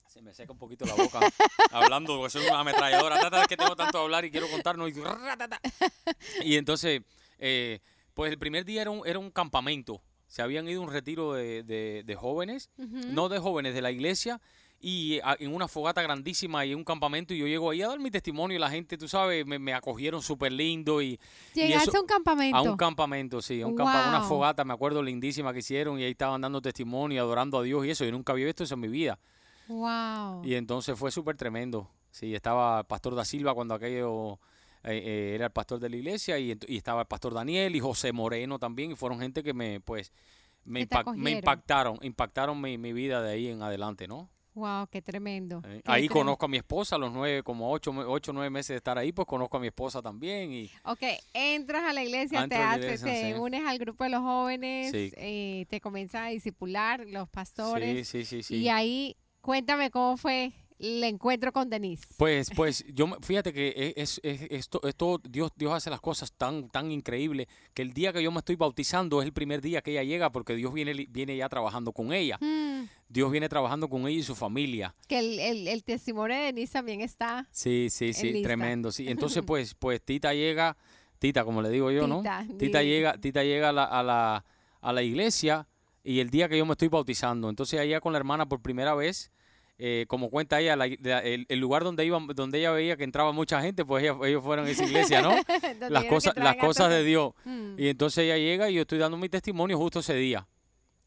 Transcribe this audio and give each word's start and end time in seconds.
Se 0.07 0.20
me 0.20 0.35
seca 0.35 0.52
un 0.52 0.59
poquito 0.59 0.85
la 0.85 0.94
boca 0.94 1.20
hablando, 1.72 2.18
porque 2.18 2.31
soy 2.31 2.46
una 2.46 2.61
ametralladora. 2.61 3.18
Tata, 3.18 3.46
que 3.46 3.57
tengo 3.57 3.74
tanto 3.74 3.98
a 3.98 4.02
hablar 4.02 4.26
y 4.26 4.31
quiero 4.31 4.46
contarnos. 4.50 4.90
Y, 6.44 6.57
entonces, 6.57 7.00
eh, 7.38 7.81
pues 8.12 8.31
el 8.31 8.38
primer 8.38 8.66
día 8.66 8.83
era 8.83 8.90
un, 8.90 9.07
era 9.07 9.18
un 9.18 9.31
campamento. 9.31 10.02
Se 10.26 10.42
habían 10.42 10.68
ido 10.68 10.81
a 10.81 10.85
un 10.85 10.90
retiro 10.90 11.35
de, 11.35 11.62
de, 11.62 12.14
jóvenes, 12.14 12.70
no 12.76 13.28
de 13.28 13.38
jóvenes, 13.38 13.74
de 13.74 13.83
la 13.83 13.90
iglesia, 13.90 14.40
y 14.85 15.21
en 15.38 15.55
una 15.55 15.68
fogata 15.68 16.03
grandísima 16.03 16.66
y 16.66 16.73
en 16.73 16.79
un 16.79 16.85
campamento 16.85 17.33
y 17.33 17.38
yo 17.38 17.47
llego 17.47 17.71
ahí 17.71 17.83
a 17.83 17.88
dar 17.88 18.01
mi 18.01 18.11
testimonio 18.11 18.57
y 18.57 18.61
la 18.61 18.68
gente, 18.68 18.99
tú 18.99 19.07
sabes, 19.07 19.47
me, 19.47 19.73
acogieron 19.73 20.21
súper 20.21 20.51
lindo 20.51 21.01
y... 21.01 21.21
¿Llegaste 21.55 21.97
a 21.97 22.01
un 22.01 22.07
campamento? 22.07 22.57
A 22.57 22.62
un 22.62 22.77
campamento, 22.77 23.40
sí, 23.40 23.62
a 23.62 23.68
un 23.68 23.75
una 23.75 24.23
fogata, 24.23 24.64
me 24.64 24.75
acuerdo, 24.75 25.01
lindísima 25.01 25.53
que 25.53 25.61
hicieron 25.61 26.01
y 26.01 26.03
ahí 26.03 26.11
estaban 26.11 26.40
dando 26.40 26.61
testimonio, 26.61 27.23
adorando 27.23 27.61
a 27.61 27.62
Dios 27.62 27.87
y 27.87 27.90
eso, 27.90 28.05
yo 28.05 28.11
nunca 28.11 28.33
había 28.33 28.47
visto 28.47 28.64
eso 28.64 28.75
en 28.75 28.81
mi 28.81 28.88
vida. 28.88 29.21
Wow. 29.68 30.45
Y 30.45 30.57
entonces 30.57 30.99
fue 30.99 31.12
súper 31.12 31.37
tremendo. 31.37 31.88
Sí, 32.11 32.35
estaba 32.35 32.81
el 32.81 32.85
pastor 32.85 33.14
da 33.14 33.25
Silva 33.25 33.55
cuando 33.55 33.75
aquello... 33.75 34.40
Eh, 34.85 34.99
eh, 34.99 35.35
era 35.37 35.47
el 35.47 35.53
pastor 35.53 35.79
de 35.79 35.88
la 35.88 35.95
iglesia 35.95 36.40
y, 36.40 36.59
y, 36.66 36.77
estaba 36.77 37.03
el 37.03 37.07
pastor 37.07 37.33
Daniel 37.35 37.77
y 37.77 37.79
José 37.79 38.11
Moreno 38.11 38.59
también 38.59 38.90
y 38.90 38.97
fueron 38.97 39.21
gente 39.21 39.45
que 39.45 39.55
me 39.55 39.79
pues 39.79 40.12
me, 40.64 40.88
me 41.14 41.31
impactaron 41.31 42.01
impactaron 42.03 42.61
mi, 42.61 42.79
mi 42.79 42.92
vida 42.92 43.23
de 43.23 43.31
ahí 43.31 43.47
en 43.47 43.62
adelante 43.62 44.09
no 44.09 44.29
Wow, 44.54 44.86
qué 44.88 45.00
tremendo. 45.00 45.62
Eh, 45.64 45.80
ahí 45.86 46.08
conozco 46.08 46.44
a 46.44 46.48
mi 46.48 46.58
esposa, 46.58 46.96
a 46.96 46.98
los 46.98 47.10
nueve, 47.10 47.42
como 47.42 47.70
ocho, 47.70 47.90
ocho, 48.06 48.32
nueve 48.32 48.50
meses 48.50 48.68
de 48.68 48.76
estar 48.76 48.98
ahí, 48.98 49.12
pues 49.12 49.26
conozco 49.26 49.56
a 49.56 49.60
mi 49.60 49.68
esposa 49.68 50.02
también. 50.02 50.52
Y 50.52 50.70
ok, 50.84 51.02
entras 51.32 51.84
a 51.84 51.92
la 51.92 52.02
iglesia, 52.02 52.46
te, 52.48 52.56
haces, 52.56 53.02
te 53.02 53.38
unes 53.38 53.64
al 53.66 53.78
grupo 53.78 54.04
de 54.04 54.10
los 54.10 54.20
jóvenes, 54.20 54.90
eh, 54.94 55.66
te 55.70 55.80
comienzan 55.80 56.24
a 56.24 56.28
discipular 56.28 57.06
los 57.06 57.28
pastores. 57.30 58.06
Sí, 58.06 58.24
sí, 58.24 58.42
sí, 58.42 58.56
Y 58.56 58.68
ahí, 58.68 59.16
cuéntame 59.40 59.90
cómo 59.90 60.16
fue 60.18 60.52
el 60.78 61.02
encuentro 61.04 61.52
con 61.52 61.68
Denise? 61.70 62.06
Pues, 62.16 62.50
pues, 62.54 62.85
yo 62.92 63.08
fíjate 63.22 63.52
que 63.52 63.68
e, 63.68 63.94
es, 63.96 64.20
es, 64.22 64.42
esto, 64.50 64.80
esto, 64.85 65.20
Dios, 65.28 65.50
Dios 65.56 65.72
hace 65.72 65.90
las 65.90 66.00
cosas 66.00 66.32
tan, 66.32 66.68
tan 66.68 66.90
increíble 66.90 67.48
que 67.74 67.82
el 67.82 67.92
día 67.92 68.12
que 68.12 68.22
yo 68.22 68.30
me 68.30 68.38
estoy 68.38 68.56
bautizando 68.56 69.20
es 69.20 69.26
el 69.26 69.32
primer 69.32 69.61
día 69.61 69.82
que 69.82 69.92
ella 69.92 70.02
llega 70.02 70.32
porque 70.32 70.54
Dios 70.54 70.72
viene, 70.72 71.06
viene 71.11 71.37
ya 71.37 71.48
trabajando 71.48 71.92
con 71.92 72.12
ella. 72.12 72.38
Mm. 72.40 72.85
Dios 73.08 73.30
viene 73.30 73.48
trabajando 73.48 73.88
con 73.88 74.06
ella 74.06 74.20
y 74.20 74.22
su 74.22 74.35
familia. 74.35 74.94
Que 75.06 75.18
el, 75.18 75.68
el, 75.68 75.85
testimonio 75.85 76.37
de 76.37 76.44
Denise 76.44 76.72
también 76.72 77.00
está. 77.02 77.46
Sí, 77.50 77.88
sí, 77.90 78.12
sí, 78.12 78.42
tremendo. 78.42 78.90
Sí. 78.90 79.06
Entonces, 79.08 79.42
pues, 79.46 79.74
pues 79.74 80.00
Tita 80.02 80.32
llega, 80.32 80.76
Tita, 81.18 81.44
como 81.44 81.61
le 81.61 81.70
digo 81.70 81.90
yo, 81.90 82.06
¿no? 82.06 82.22
Tita 82.58 82.82
llega, 82.82 83.18
Tita 83.18 83.44
llega 83.44 83.68
a 83.68 83.72
la, 83.72 83.85
a 83.85 84.02
la, 84.02 84.44
a 84.80 84.92
la 84.92 85.02
iglesia 85.02 85.68
y 86.04 86.20
el 86.20 86.30
día 86.30 86.48
que 86.48 86.58
yo 86.58 86.66
me 86.66 86.72
estoy 86.72 86.88
bautizando. 86.88 87.48
Entonces 87.48 87.78
allá 87.78 88.00
con 88.00 88.12
la 88.12 88.18
hermana 88.18 88.48
por 88.48 88.61
primera 88.61 88.94
vez 88.94 89.30
eh, 89.85 90.07
como 90.07 90.31
cuenta 90.31 90.61
ella, 90.61 90.75
el, 90.75 91.59
lugar 91.59 91.83
donde 91.83 92.05
iba, 92.07 92.21
donde 92.37 92.61
ella 92.61 92.71
veía 92.71 92.97
que 92.97 93.03
entraba 93.03 93.33
mucha 93.33 93.61
gente, 93.61 93.85
pues 93.85 94.05
ellos 94.05 94.40
fueron 94.45 94.66
a 94.66 94.71
esa 94.71 94.85
iglesia, 94.85 95.21
¿no? 95.23 95.35
las 95.90 96.05
cosas, 96.05 96.37
las 96.37 96.55
cosas 96.55 96.88
de 96.88 97.03
Dios. 97.03 97.33
Mm. 97.45 97.75
Y 97.81 97.88
entonces 97.88 98.23
ella 98.23 98.37
llega 98.37 98.71
y 98.71 98.75
yo 98.75 98.83
estoy 98.83 98.99
dando 98.99 99.16
mi 99.16 99.29
testimonio 99.29 99.77
justo 99.79 99.99
ese 99.99 100.14
día. 100.14 100.47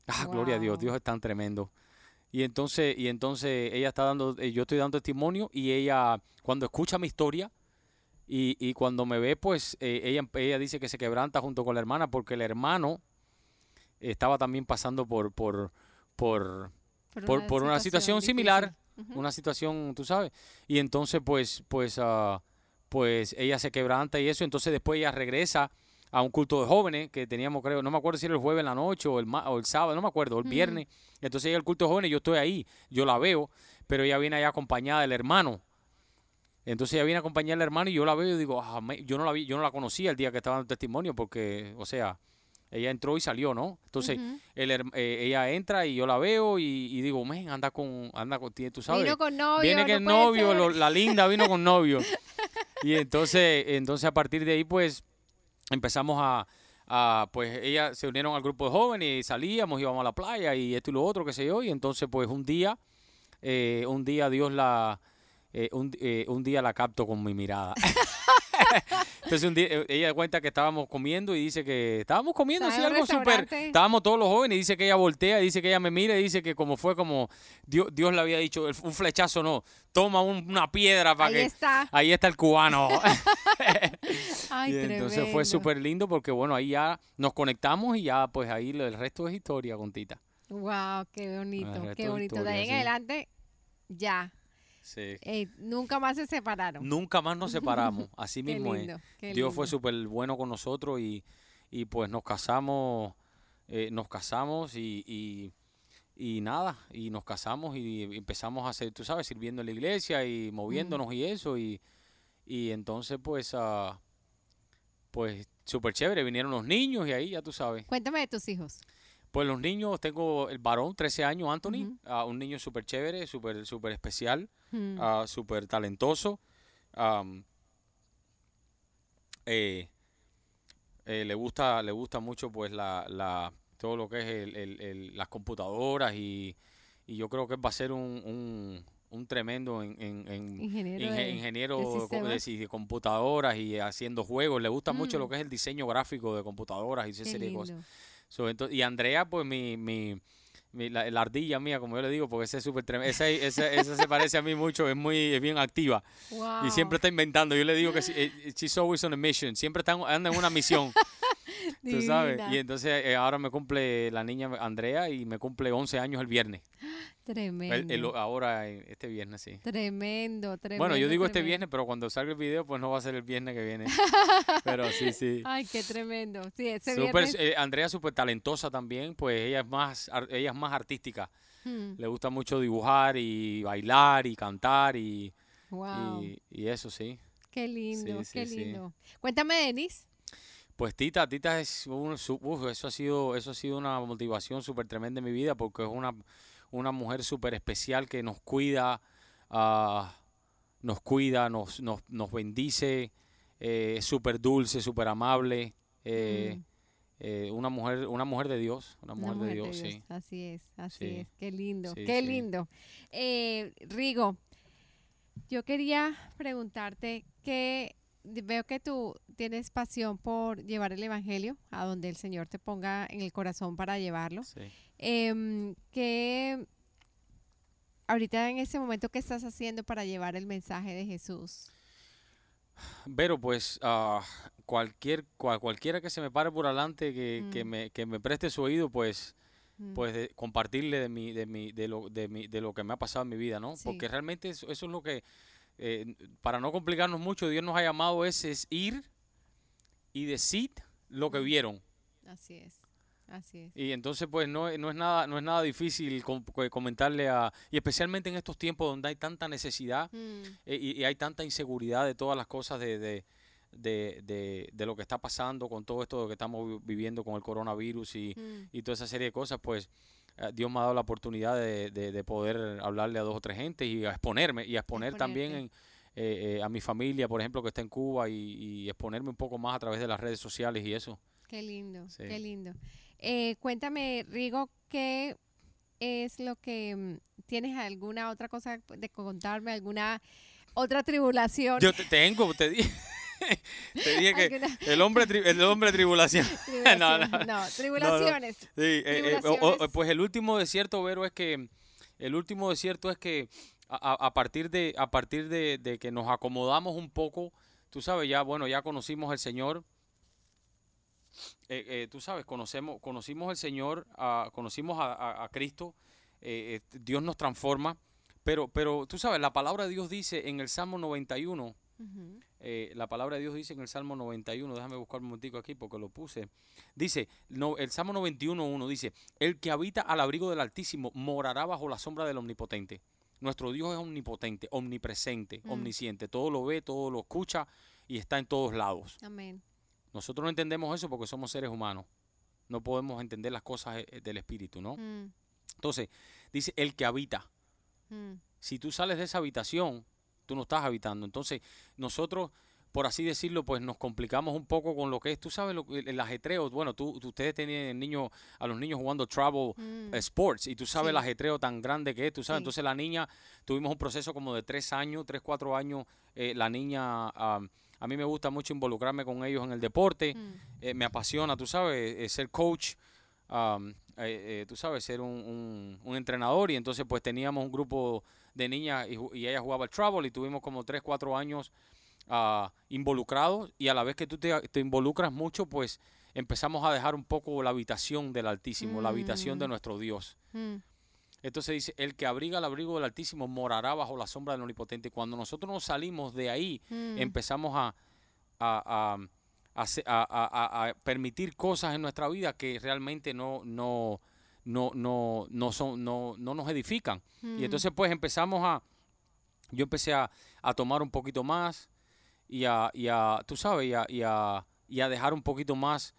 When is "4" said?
381.04-381.38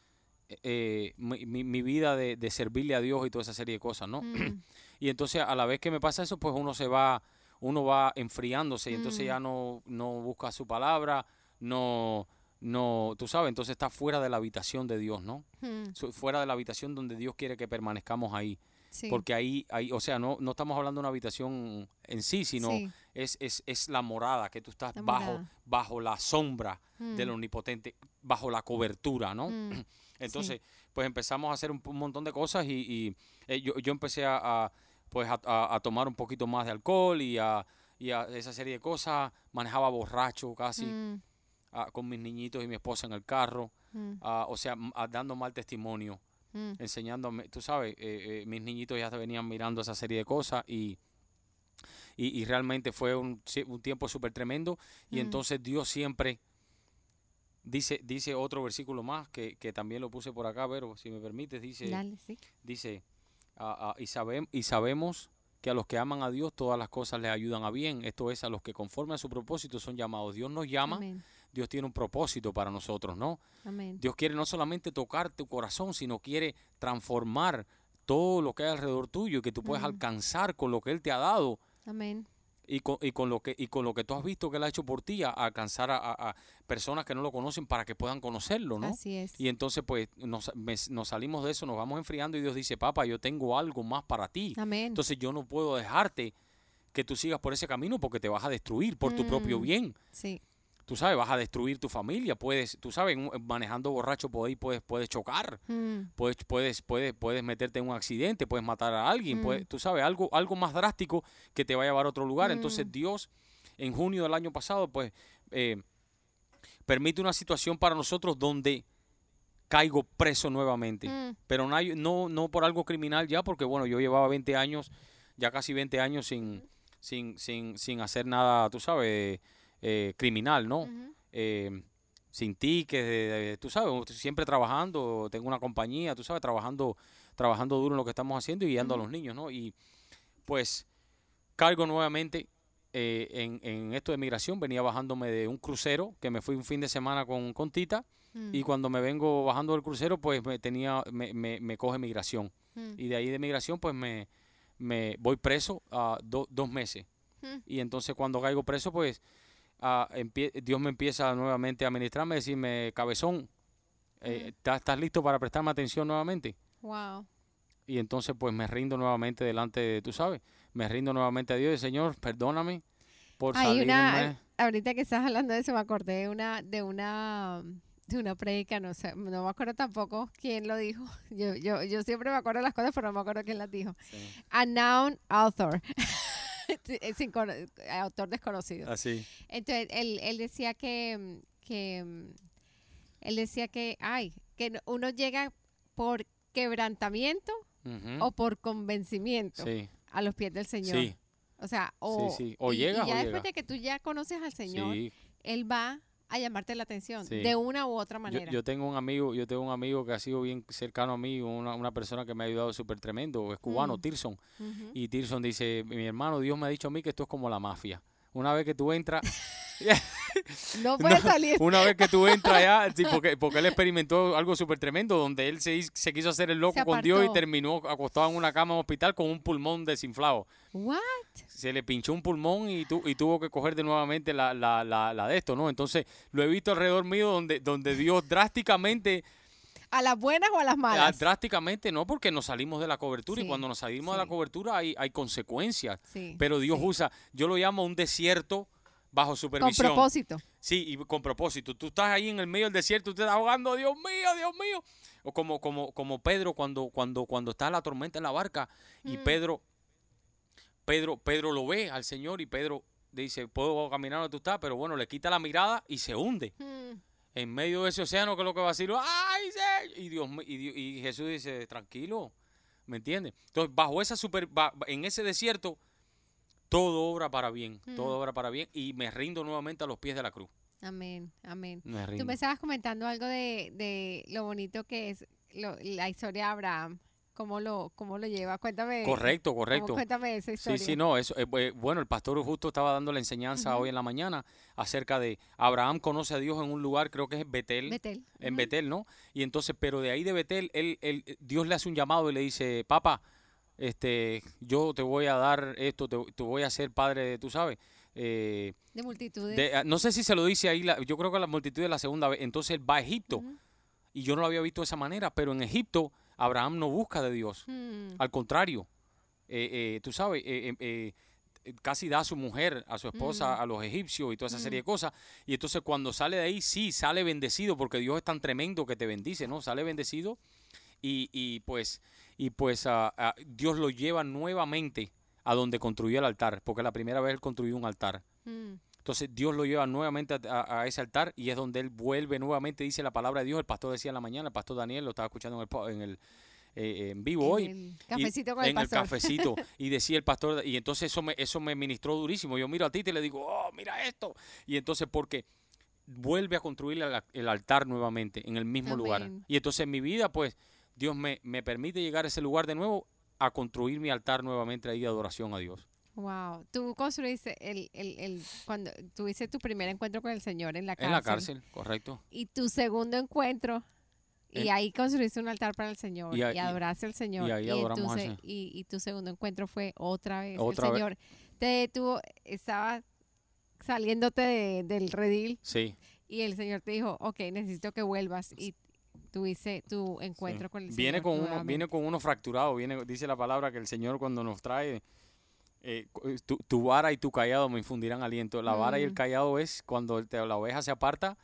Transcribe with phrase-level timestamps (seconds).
[0.62, 4.22] eh, mi, vida de, de, servirle a Dios y toda esa serie de cosas, ¿no?
[4.22, 4.62] Mm.
[5.00, 7.20] y entonces a la vez que me pasa eso, pues uno se va,
[7.58, 9.26] uno va enfriándose y entonces mm.
[9.26, 11.26] ya no, no busca su palabra,
[11.58, 12.28] no,
[12.60, 15.44] no, tú sabes, entonces está fuera de la habitación de Dios, ¿no?
[15.60, 15.92] Hmm.
[16.12, 18.58] Fuera de la habitación donde Dios quiere que permanezcamos ahí.
[19.10, 22.70] Porque ahí, ahí, o sea, no, no estamos hablando de una habitación en sí, sino
[23.12, 27.34] es, es, es, la morada, que tú estás bajo, bajo la sombra del hmm.
[27.34, 29.50] omnipotente, bajo la cobertura, ¿no?
[29.50, 29.84] Hmm.
[30.18, 30.62] Entonces,
[30.94, 33.14] pues empezamos a hacer un, montón de cosas y,
[33.46, 34.72] eh, yo, yo, empecé a,
[35.10, 37.66] pues a, tomar un poquito más de alcohol y a,
[37.98, 41.20] y a esa serie de cosas, manejaba borracho casi
[41.92, 43.70] con mis niñitos y mi esposa en el carro,
[44.20, 44.76] o sea,
[45.10, 46.20] dando mal testimonio,
[46.78, 50.64] enseñándome, tú sabes, eh, eh, mis niñitos ya se venían mirando esa serie de cosas
[50.66, 50.98] y,
[52.16, 54.78] y, realmente fue un, un tiempo súper tremendo.
[55.10, 56.40] Y entonces Dios siempre...
[57.68, 61.18] Dice, dice otro versículo más que, que, también lo puse por acá, pero si me
[61.18, 61.90] permites, dice,
[62.62, 63.02] dice
[63.98, 67.30] y, sabem, y sabemos que a los que aman a Dios todas las cosas les
[67.30, 68.04] ayudan a bien.
[68.04, 70.34] Esto es a los que conforme a su propósito son llamados.
[70.34, 71.00] Dios nos llama
[71.56, 73.40] Dios tiene un propósito para nosotros, ¿no?
[73.98, 77.66] Dios quiere no solamente tocar tu corazón, sino quiere transformar
[78.04, 81.00] todo lo que hay alrededor tuyo y que tú puedas alcanzar con lo que Él
[81.00, 81.58] te ha dado.
[81.86, 82.26] Amén.
[82.68, 84.64] Y con, y con, lo que y con lo que tú has visto que él
[84.64, 86.34] ha hecho por ti a, alcanzar a,
[86.66, 89.38] personas que no lo conocen para que puedan conocerlo no Así es.
[89.38, 90.50] y entonces pues nos,
[90.88, 94.02] nos, salimos de eso nos vamos enfriando y Dios dice papá yo tengo algo más
[94.02, 94.86] para ti Amén.
[94.86, 96.34] entonces yo no puedo dejarte
[96.92, 99.62] que tú sigas por ese camino porque te vas a destruir por tu propio mm.
[99.62, 100.42] bien sí
[100.86, 105.08] tú sabes, vas a destruir tu familia, puedes, tú sabes, manejando borracho ahí puedes, puedes
[105.08, 106.12] chocar, mm.
[106.14, 109.64] puedes, puedes, puedes, puedes meterte en un accidente, puedes matar a alguien, mm.
[109.66, 112.52] tú sabes, algo, algo más drástico que te va a llevar a otro lugar.
[112.52, 112.90] Entonces mm.
[112.92, 113.28] Dios,
[113.76, 115.12] en junio del año pasado, pues,
[115.50, 115.82] eh,
[116.86, 118.84] permite una situación para nosotros donde
[119.66, 121.08] caigo preso nuevamente.
[121.08, 121.36] Mm.
[121.48, 124.92] Pero no, no, no por algo criminal ya, porque bueno, yo llevaba 20 años,
[125.36, 126.62] ya casi 20 años sin,
[127.00, 129.40] sin, sin, sin hacer nada, tú sabes,
[129.88, 130.88] eh, criminal, ¿no?
[131.30, 131.70] Eh,
[132.28, 136.96] sin tickets, tú sabes, siempre trabajando, tengo una compañía, tú sabes, trabajando,
[137.36, 139.48] trabajando duro en lo que estamos haciendo y guiando a los niños, ¿no?
[139.48, 139.72] Y
[140.44, 140.88] pues
[141.54, 142.48] cargo nuevamente
[142.92, 146.64] eh, en, en, esto de migración, venía bajándome de un crucero, que me fui un
[146.64, 148.04] fin de semana con, con Tita,
[148.52, 152.52] y cuando me vengo bajando del crucero, pues me tenía, me, me, me coge migración.
[152.98, 154.28] Y de ahí de migración, pues me,
[154.78, 157.06] me voy preso a dos meses.
[157.66, 159.22] Y entonces cuando caigo preso, pues
[160.62, 163.48] Dios me empieza nuevamente a ministrarme, a decirme, cabezón,
[164.20, 166.56] eh, ¿estás listo para prestarme atención nuevamente?
[166.80, 167.26] Wow.
[167.86, 170.40] Y entonces pues me rindo nuevamente delante de, tú sabes,
[170.72, 172.82] me rindo nuevamente a Dios y Señor, perdóname
[173.38, 177.62] por Hay Una, ahorita que estás hablando de eso, me acordé de una, de una
[178.06, 181.04] de una predica, no sé, no me acuerdo tampoco quién lo dijo.
[181.30, 183.94] Yo, yo, yo siempre me acuerdo las cosas, pero no me acuerdo quién las dijo.
[184.50, 185.82] A noun author.
[187.16, 187.32] Sin,
[187.90, 188.90] autor desconocido.
[188.90, 189.26] Así.
[189.48, 191.98] Entonces, él, él decía que, que,
[193.20, 195.52] él decía que, ay, que uno llega
[195.94, 197.52] por quebrantamiento
[198.18, 199.64] o por convencimiento
[200.10, 200.96] a los pies del Señor.
[200.96, 201.16] Sí.
[201.58, 204.96] O sea, o, o llega y ya después de que tú ya conoces al Señor,
[205.42, 208.50] Él va a llamarte la atención de una u otra manera.
[208.50, 211.40] Yo, tengo un amigo, yo tengo un amigo que ha sido bien cercano a mí,
[211.40, 214.00] una, una persona que me ha ayudado súper tremendo, es cubano, mm.
[214.00, 214.38] Tirson.
[214.94, 217.48] Y Tirson dice, mi hermano, Dios me ha dicho a mí que esto es como
[217.48, 218.02] la mafia.
[218.36, 219.22] Una vez que tú entras...
[220.82, 221.56] no puede salir.
[221.58, 225.60] Una vez que tú entras allá, porque, porque él experimentó algo súper tremendo, donde él
[225.60, 228.76] se, se quiso hacer el loco con Dios y terminó acostado en una cama en
[228.76, 230.46] un hospital con un pulmón desinflado.
[230.72, 230.98] What?
[231.46, 234.84] Se le pinchó un pulmón y, tu, y tuvo que coger de nuevamente la, la,
[234.84, 235.70] la, la, de esto, ¿no?
[235.70, 239.24] Entonces lo he visto alrededor mío donde, donde Dios drásticamente
[239.90, 241.18] ¿A las buenas o a las malas?
[241.18, 244.76] drásticamente no, porque nos salimos de la cobertura y cuando nos salimos de la cobertura
[244.76, 246.00] hay, hay consecuencias.
[246.38, 248.68] Pero Dios usa, yo lo llamo un desierto
[249.10, 249.88] bajo supervisión.
[249.88, 250.36] Con propósito.
[250.58, 251.74] Sí, y con propósito.
[251.74, 254.82] Tú estás ahí en el medio del desierto, tú estás ahogando, Dios mío, Dios mío.
[255.22, 258.68] O como, como, como Pedro cuando, cuando, cuando está la tormenta en la barca
[259.04, 259.24] y mm.
[259.24, 259.62] Pedro,
[260.84, 264.76] Pedro, Pedro lo ve al Señor y Pedro dice, puedo caminar donde tú estás, pero
[264.76, 266.52] bueno, le quita la mirada y se hunde.
[266.58, 269.50] Mm en medio de ese océano, que es lo que va a decir, ¡ay,
[269.94, 272.32] Y, Dios, y, y Jesús dice, tranquilo,
[272.86, 273.34] ¿me entiendes?
[273.48, 274.48] Entonces, bajo esa super,
[274.86, 275.78] en ese desierto,
[276.70, 280.16] todo obra para bien, todo obra para bien, y me rindo nuevamente a los pies
[280.16, 280.48] de la cruz.
[280.80, 281.82] Amén, amén.
[282.16, 286.98] Tú me estabas comentando algo de, de lo bonito que es la historia de Abraham
[287.36, 288.58] cómo lo, cómo lo lleva.
[288.58, 289.04] Cuéntame.
[289.04, 289.92] Correcto, correcto.
[289.92, 290.78] Cuéntame esa historia.
[290.78, 293.90] Sí, sí, no, eso, eh, eh, bueno, el pastor justo estaba dando la enseñanza hoy
[293.90, 297.48] en la mañana acerca de Abraham conoce a Dios en un lugar, creo que es
[297.48, 297.90] Betel.
[297.90, 298.24] Betel.
[298.40, 299.06] En Betel, ¿no?
[299.34, 302.32] Y entonces, pero de ahí de Betel, él, él, Dios le hace un llamado y
[302.32, 303.20] le dice, papá,
[303.76, 307.78] este, yo te voy a dar esto, te, voy a ser padre, de, tú sabes.
[308.14, 309.74] Eh, de multitudes.
[309.74, 311.98] Ah, no sé si se lo dice ahí, yo creo que la multitud es la
[311.98, 312.40] segunda vez.
[312.40, 313.42] Entonces él va a Egipto.
[314.14, 317.22] Y yo no lo había visto de esa manera, pero en Egipto Abraham no busca
[317.22, 317.64] de Dios.
[317.66, 318.14] Hmm.
[318.18, 318.86] Al contrario,
[319.48, 321.14] eh, eh, tú sabes, eh,
[321.82, 323.60] casi da a su mujer, a su esposa, hmm.
[323.60, 324.86] a los egipcios y toda esa serie de hmm.
[324.86, 325.12] cosas.
[325.46, 328.96] Y entonces cuando sale de ahí, sí, sale bendecido, porque Dios es tan tremendo que
[328.96, 329.62] te bendice, ¿no?
[329.62, 330.38] Sale bendecido
[331.02, 332.00] y, y pues,
[332.36, 335.12] y pues ah, ah, Dios lo lleva nuevamente
[335.44, 338.22] a donde construyó el altar, porque la primera vez él construyó un altar.
[339.06, 343.04] Entonces Dios lo lleva nuevamente a, ese altar y es donde él vuelve nuevamente, dice
[343.04, 343.60] la palabra de Dios.
[343.60, 346.18] El pastor decía en la mañana, el pastor Daniel lo estaba escuchando en el,
[346.74, 347.66] eh, en vivo hoy.
[347.66, 349.54] El cafecito con el en el cafecito.
[349.78, 352.58] y decía el pastor, y entonces eso me, eso me ministró durísimo.
[352.58, 354.34] Yo miro a ti y le digo, oh, mira esto.
[354.66, 355.44] Y entonces, porque
[356.06, 357.00] vuelve a construir
[357.32, 359.30] el, altar nuevamente en el mismo lugar.
[359.46, 360.56] Y entonces en mi vida, pues,
[360.96, 363.06] Dios me, me permite llegar a ese lugar de nuevo
[363.38, 365.86] a construir mi altar nuevamente ahí de adoración a Dios.
[366.16, 370.86] Wow, tú construiste el, el, el, cuando tuviste tu primer encuentro con el Señor en
[370.86, 371.06] la cárcel.
[371.06, 372.22] En la cárcel, correcto.
[372.30, 373.84] Y tu segundo encuentro,
[374.50, 377.46] y ahí construiste un altar para el Señor, y, adoraste al Señor.
[377.46, 378.38] Y ahí adoramos al Señor.
[378.42, 381.18] Y, tu segundo encuentro fue otra vez ¿Otra el Señor.
[381.58, 383.02] Te detuvo, estaba
[383.84, 385.58] saliéndote del redil.
[385.60, 385.96] Sí.
[386.28, 388.54] Y el Señor te dijo, ok, necesito que vuelvas.
[388.56, 388.74] Y
[389.30, 390.96] tuviste tu encuentro con el Señor.
[390.96, 394.42] Viene con, uno, viene con uno fracturado, viene, dice la palabra que el Señor cuando
[394.42, 395.02] nos trae
[395.88, 398.60] eh, eh, tu, vara y tu callado me infundirán aliento.
[398.60, 399.14] La vara y el mm.
[399.14, 401.38] callado es cuando la oveja se aparta,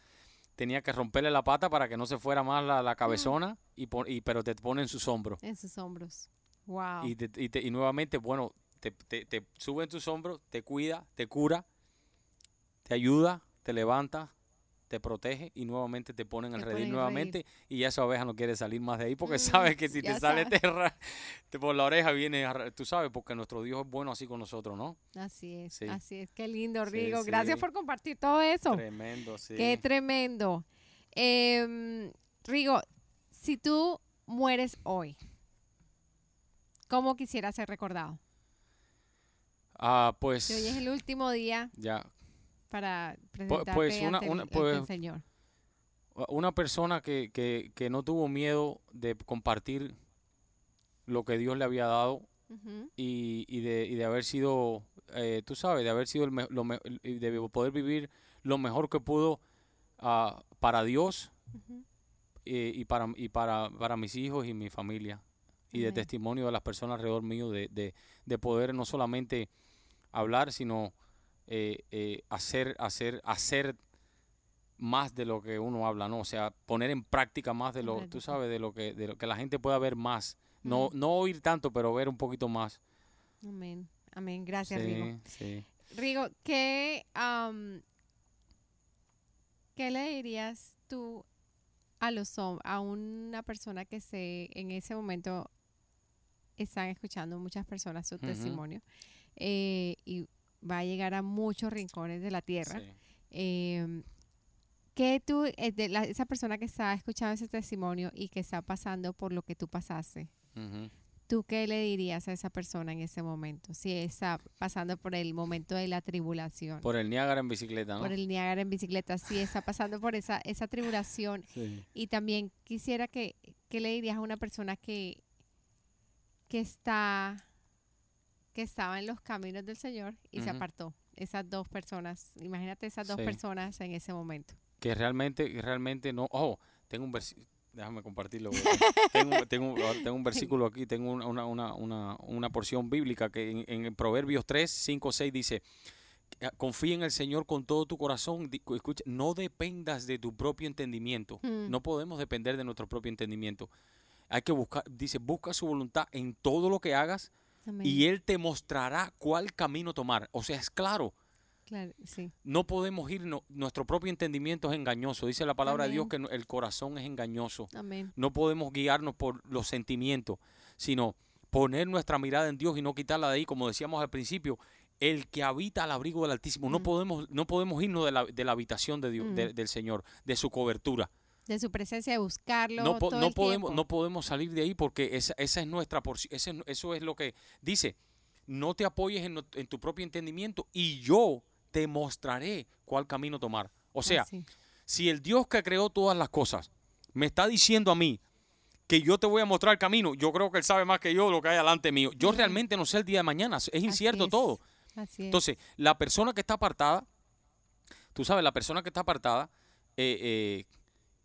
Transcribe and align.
tenía 0.57 0.83
que 0.83 0.93
romperle 0.93 1.31
la 1.31 1.45
pata 1.45 1.71
para 1.71 1.89
que 1.89 1.97
no 1.97 2.07
se 2.07 2.19
fuera 2.19 2.43
más 2.43 2.65
la, 2.65 2.83
la 2.83 2.97
cabezona, 2.97 3.57
y, 3.77 3.89
y, 4.07 4.21
pero 4.23 4.43
te 4.43 4.57
pone 4.57 4.83
en 4.83 4.89
sus 4.89 5.07
hombros. 5.07 5.41
En 5.45 5.55
sus 5.55 5.79
hombros. 5.79 6.29
Wow. 6.67 7.07
Y, 7.07 7.17
y, 7.37 7.71
nuevamente, 7.71 8.19
bueno, 8.19 8.53
te, 8.81 8.91
te, 8.91 9.47
sube 9.57 9.85
en 9.85 9.91
tus 9.91 10.09
hombros, 10.09 10.41
te 10.51 10.65
cuida, 10.65 11.07
te 11.15 11.29
cura, 11.29 11.65
te 12.83 12.95
ayuda, 12.95 13.43
te 13.63 13.73
levanta, 13.73 14.35
te 14.93 15.01
protege 15.01 15.51
y 15.55 15.65
nuevamente 15.65 16.13
te 16.13 16.27
ponen 16.27 16.53
el 16.53 16.61
redil 16.61 16.91
nuevamente 16.91 17.47
y 17.67 17.85
esa 17.85 18.05
oveja 18.05 18.27
no 18.27 18.37
quiere 18.37 18.55
salir 18.57 18.83
más 18.83 18.99
de 18.99 19.07
ahí 19.07 19.17
porque 19.17 19.39
sabe 19.39 19.75
que 19.75 19.89
si 19.89 20.03
te 20.03 20.21
sale 20.21 20.45
terra, 20.61 20.95
te, 21.49 21.59
por 21.59 21.75
la 21.75 21.85
oreja 21.85 22.13
viene, 22.13 22.47
tú 22.75 22.85
sabes, 22.85 23.11
porque 23.11 23.35
nuestro 23.35 23.63
Dios 23.63 23.87
es 23.87 23.91
bueno 23.91 24.13
así 24.13 24.27
con 24.27 24.39
nosotros, 24.39 24.77
¿no? 24.77 24.99
Así 25.15 25.55
es, 25.55 25.81
así 25.89 26.17
es. 26.17 26.31
Qué 26.35 26.47
lindo, 26.47 26.85
Rigo. 26.85 27.25
Gracias 27.25 27.59
por 27.59 27.73
compartir 27.73 28.19
todo 28.19 28.43
eso. 28.43 28.77
Tremendo, 28.77 29.39
sí. 29.39 29.55
Qué 29.55 29.79
tremendo. 29.79 30.63
Em, 31.13 32.13
Rigo, 32.45 32.79
si 33.31 33.57
tú 33.57 33.99
mueres 34.27 34.77
hoy, 34.83 35.17
¿cómo 36.87 37.17
quisieras 37.17 37.55
ser 37.55 37.67
recordado? 37.67 38.19
Ah, 39.79 40.15
pues. 40.21 40.51
hoy 40.51 40.67
es 40.67 40.77
el 40.77 40.91
último 40.91 41.31
día. 41.31 41.71
Ya. 41.79 42.05
Para 42.73 43.19
presentarte 43.31 43.73
pues 43.75 44.01
una, 44.01 44.21
una 44.21 44.47
pues, 44.47 44.87
Señor. 44.87 45.21
Una 46.29 46.53
persona 46.53 47.03
que, 47.03 47.31
que, 47.33 47.71
que, 47.75 47.91
no 47.91 48.03
tuvo 48.03 48.29
miedo 48.29 48.81
de 48.93 49.15
compartir 49.15 49.95
lo 51.05 51.25
que 51.25 51.37
Dios 51.37 51.59
le 51.59 51.65
había 51.65 51.85
dado 51.87 52.23
y, 52.97 53.45
y, 53.47 53.61
de, 53.61 53.85
y 53.85 53.95
de 53.95 54.05
haber 54.07 54.25
sido, 54.25 54.85
eh, 55.15 55.43
tú 55.45 55.55
sabes, 55.55 55.85
de 55.85 55.91
haber 55.91 56.07
sido 56.07 56.25
el 56.25 56.33
lo 56.33 56.65
de 56.65 57.49
poder 57.51 57.73
vivir 57.73 58.09
lo 58.43 58.57
mejor 58.57 58.89
que 58.89 59.01
pudo 59.01 59.39
uh, 60.01 60.41
para 60.59 60.83
Dios 60.83 61.31
eh, 62.47 62.73
y, 62.75 62.87
para, 62.87 63.09
y 63.17 63.29
para, 63.29 63.71
para 63.71 63.99
mis 63.99 64.15
hijos 64.15 64.47
y 64.47 64.55
mi 64.55 64.71
familia. 64.71 65.23
Y 65.75 65.81
de 65.81 65.93
testimonio 65.93 66.47
de 66.47 66.53
las 66.53 66.63
personas 66.63 66.97
alrededor 66.97 67.23
mío, 67.23 67.51
de, 67.51 67.69
de, 67.71 67.95
de 68.27 68.39
poder 68.39 68.75
no 68.75 68.85
solamente 68.85 69.51
hablar, 70.11 70.53
sino 70.53 70.93
eh, 71.55 71.85
eh, 71.91 72.23
hacer, 72.31 72.75
hacer, 72.79 73.21
hacer 73.27 73.77
más 74.79 75.15
de 75.15 75.27
lo 75.27 75.43
que 75.43 75.59
uno 75.59 75.87
habla, 75.87 76.09
¿no? 76.09 76.21
O 76.21 76.25
sea, 76.25 76.55
poner 76.65 76.91
en 76.91 77.05
práctica 77.05 77.53
más 77.53 77.75
de 77.75 77.83
lo, 77.83 78.09
tú 78.09 78.23
sabes, 78.23 78.49
de 78.49 78.59
lo 78.59 78.73
que, 78.73 78.95
de 78.95 79.07
lo 79.07 79.19
que 79.19 79.27
la 79.27 79.37
gente 79.37 79.59
pueda 79.59 79.79
ver 79.79 79.95
más. 79.95 80.39
No, 80.63 80.89
no 80.95 81.11
oír 81.11 81.43
tanto, 81.43 81.71
pero 81.71 81.93
ver 81.93 82.09
un 82.09 82.17
poquito 82.17 82.49
más. 82.49 82.81
Amén. 83.47 83.87
Amén. 84.15 84.47
Gracias, 84.47 84.81
Rigo. 84.81 85.21
Rigo, 85.95 86.29
¿qué, 86.43 87.05
¿qué 89.75 89.91
le 89.91 90.09
dirías 90.09 90.79
tú 90.89 91.23
a 92.01 92.11
los 92.11 92.39
a 92.39 92.81
una 92.81 93.43
persona 93.43 93.85
que 93.85 94.01
se 94.01 94.49
en 94.59 94.71
ese 94.71 94.95
momento 94.95 95.51
están 96.57 96.89
escuchando 96.89 97.39
muchas 97.39 97.67
personas 97.67 98.09
su 98.09 98.19
testimonio 98.19 98.81
eh, 99.37 99.97
y 100.07 100.27
va 100.69 100.79
a 100.79 100.85
llegar 100.85 101.15
a 101.15 101.23
muchos 101.23 101.73
rincones 101.73 102.23
de 102.23 102.31
la 102.31 102.43
tierra. 102.43 102.81
Em, 103.31 104.03
que 104.95 105.23
tú, 105.25 105.45
eh, 105.57 105.73
de 105.73 105.87
esa 106.09 106.27
persona 106.27 106.59
que 106.59 106.67
está 106.67 106.93
escuchando 106.93 107.35
ese 107.35 107.49
testimonio 107.49 108.11
y 108.15 108.29
que 108.29 108.41
está 108.41 108.61
pasando 108.63 109.13
por 109.13 109.33
lo 109.33 109.43
que 109.43 109.55
tú 109.55 109.69
pasaste, 109.69 110.29
¿tú 111.27 111.45
qué 111.45 111.67
le 111.67 111.83
dirías 111.83 112.29
a 112.29 112.33
esa 112.33 112.51
persona 112.51 112.93
en 112.93 113.01
ese 113.01 113.23
momento? 113.23 113.73
Si 113.73 113.91
está 113.91 114.39
pasando 114.59 114.99
por 114.99 115.15
el 115.15 115.33
momento 115.33 115.75
de 115.75 115.89
la 115.89 116.03
tribulación. 116.03 116.81
Por 116.83 116.97
el 116.97 117.09
Niágara 117.09 117.41
en 117.41 117.49
bicicleta, 117.49 117.95
¿no? 117.95 118.01
Por 118.01 118.13
el 118.13 118.29
Niágara 118.29 118.61
en 118.61 118.69
bicicleta, 118.69 119.17
si 119.17 119.39
está 119.39 119.63
pasando 119.63 119.99
por 119.99 120.15
esa, 120.15 120.41
esa 120.45 120.69
tribulación. 120.69 121.45
Y 121.95 122.09
también 122.09 122.53
quisiera 122.65 123.09
que, 123.09 123.37
¿qué 123.69 123.81
le 123.81 123.91
dirías 123.91 124.17
a 124.17 124.21
una 124.21 124.37
persona 124.37 124.77
que, 124.77 125.23
que 126.49 126.61
está 126.61 127.47
que 128.53 128.63
estaba 128.63 128.99
en 128.99 129.07
los 129.07 129.21
caminos 129.21 129.65
del 129.65 129.77
Señor 129.77 130.15
y 130.31 130.41
se 130.43 130.51
apartó. 130.51 130.95
Esas 131.15 131.49
dos 131.49 131.69
personas, 131.69 132.33
imagínate 132.37 132.87
esas 132.87 133.07
dos 133.07 133.17
personas 133.17 133.81
en 133.81 133.93
ese 133.93 134.13
momento. 134.13 134.55
Que 134.81 134.95
realmente, 134.95 135.47
realmente 135.61 136.13
no. 136.13 136.27
Oh, 136.31 136.59
tengo 136.89 137.05
un 137.05 137.13
versículo. 137.13 137.47
Déjame 137.73 138.03
compartirlo. 138.03 138.51
tengo, 139.13 139.47
tengo, 139.47 139.75
tengo, 140.03 140.13
un 140.13 140.25
versículo 140.25 140.67
aquí, 140.67 140.85
tengo 140.85 141.11
una, 141.11 141.47
una, 141.47 141.75
una, 141.75 142.17
una 142.17 142.51
porción 142.51 142.91
bíblica 142.91 143.31
que 143.31 143.51
en, 143.51 143.87
en, 143.87 143.95
Proverbios 143.95 144.45
3, 144.45 144.71
5, 144.71 145.13
6 145.13 145.33
dice, 145.33 145.63
confía 146.59 146.95
en 146.95 147.03
el 147.03 147.11
Señor 147.11 147.47
con 147.47 147.65
todo 147.65 147.87
tu 147.87 147.97
corazón. 147.97 148.51
Escucha, 148.53 149.03
no 149.07 149.33
dependas 149.33 150.07
de 150.07 150.19
tu 150.19 150.37
propio 150.37 150.67
entendimiento. 150.67 151.41
Mm. 151.43 151.71
No 151.71 151.83
podemos 151.83 152.19
depender 152.19 152.59
de 152.59 152.65
nuestro 152.65 152.87
propio 152.87 153.09
entendimiento. 153.09 153.71
Hay 154.29 154.43
que 154.43 154.53
buscar, 154.53 154.85
dice, 154.91 155.19
busca 155.19 155.55
su 155.55 155.67
voluntad 155.67 156.09
en 156.13 156.35
todo 156.35 156.69
lo 156.69 156.81
que 156.81 156.95
hagas 156.95 157.33
y 157.83 158.07
Él 158.07 158.23
te 158.23 158.39
mostrará 158.39 159.13
cuál 159.19 159.53
camino 159.55 159.95
tomar. 159.95 160.29
O 160.33 160.43
sea, 160.43 160.57
es 160.57 160.71
claro. 160.71 161.15
No 162.45 162.67
podemos 162.67 163.11
ir, 163.11 163.25
nuestro 163.49 163.87
propio 163.87 164.11
entendimiento 164.11 164.71
es 164.71 164.77
engañoso. 164.77 165.27
Dice 165.27 165.47
la 165.47 165.55
palabra 165.55 165.85
de 165.85 165.91
Dios 165.91 166.07
que 166.09 166.17
el 166.17 166.47
corazón 166.47 166.99
es 166.99 167.07
engañoso. 167.07 167.69
No 168.17 168.33
podemos 168.33 168.73
guiarnos 168.73 169.15
por 169.15 169.43
los 169.49 169.69
sentimientos, 169.69 170.39
sino 170.77 171.17
poner 171.51 171.87
nuestra 171.87 172.19
mirada 172.19 172.49
en 172.49 172.59
Dios 172.59 172.77
y 172.77 172.83
no 172.83 172.95
quitarla 172.95 173.29
de 173.29 173.37
ahí, 173.37 173.45
como 173.45 173.69
decíamos 173.69 174.03
al 174.03 174.11
principio, 174.11 174.59
el 175.01 175.27
que 175.29 175.43
habita 175.43 175.85
al 175.85 175.93
abrigo 175.93 176.23
del 176.23 176.33
Altísimo. 176.33 176.69
No, 176.69 176.83
podemos, 176.83 177.29
no 177.31 177.47
podemos 177.47 177.83
irnos 177.83 178.05
de 178.05 178.13
la, 178.13 178.25
de 178.25 178.45
la 178.45 178.53
habitación 178.53 179.01
de 179.01 179.11
Dios, 179.11 179.35
del 179.35 179.69
Señor, 179.69 180.05
de 180.25 180.37
su 180.37 180.51
cobertura 180.51 181.11
de 181.47 181.59
su 181.59 181.71
presencia, 181.71 182.13
de 182.13 182.19
buscarlo. 182.19 182.83
No, 182.83 182.99
no 183.11 183.31
podemos, 183.31 183.73
no 183.73 183.87
podemos 183.87 184.27
salir 184.27 184.53
de 184.53 184.63
ahí 184.63 184.75
porque 184.75 185.11
esa, 185.17 185.35
esa 185.37 185.61
es 185.61 185.67
nuestra 185.67 186.03
porción. 186.03 186.63
Eso 186.67 186.95
es 186.95 187.03
lo 187.03 187.15
que 187.15 187.35
dice. 187.61 187.97
No 188.47 188.75
te 188.75 188.85
apoyes 188.85 189.25
en, 189.25 189.45
en, 189.55 189.67
tu 189.67 189.79
propio 189.79 190.03
entendimiento 190.05 190.67
y 190.73 191.01
yo 191.01 191.43
te 191.71 191.87
mostraré 191.87 192.67
cuál 192.85 193.07
camino 193.07 193.39
tomar. 193.39 193.71
O 193.93 194.03
sea, 194.03 194.27
si 194.85 195.09
el 195.09 195.23
Dios 195.23 195.47
que 195.47 195.63
creó 195.63 195.91
todas 195.91 196.17
las 196.17 196.29
cosas 196.29 196.71
me 197.13 197.27
está 197.27 197.47
diciendo 197.47 197.91
a 197.91 197.95
mí 197.95 198.21
que 198.87 199.01
yo 199.01 199.19
te 199.19 199.27
voy 199.27 199.41
a 199.43 199.47
mostrar 199.47 199.73
el 199.73 199.79
camino, 199.79 200.15
yo 200.15 200.33
creo 200.33 200.51
que 200.51 200.59
Él 200.59 200.65
sabe 200.65 200.85
más 200.85 201.01
que 201.01 201.15
yo 201.15 201.31
lo 201.31 201.41
que 201.41 201.49
hay 201.49 201.57
delante 201.57 201.93
mío. 201.93 202.11
Yo 202.17 202.33
realmente 202.33 202.77
no 202.77 202.85
sé 202.85 202.99
el 202.99 203.05
día 203.05 203.21
de 203.21 203.23
mañana, 203.23 203.57
es 203.57 203.83
incierto 203.83 204.29
todo. 204.29 204.61
Entonces, 205.17 205.57
la 205.77 205.97
persona 205.97 206.35
que 206.35 206.41
está 206.41 206.55
apartada, 206.55 207.07
tú 208.13 208.25
sabes, 208.25 208.45
la 208.45 208.53
persona 208.53 208.83
que 208.83 208.91
está 208.91 209.01
apartada, 209.01 209.49
eh, 209.97 210.19
eh, 210.21 210.67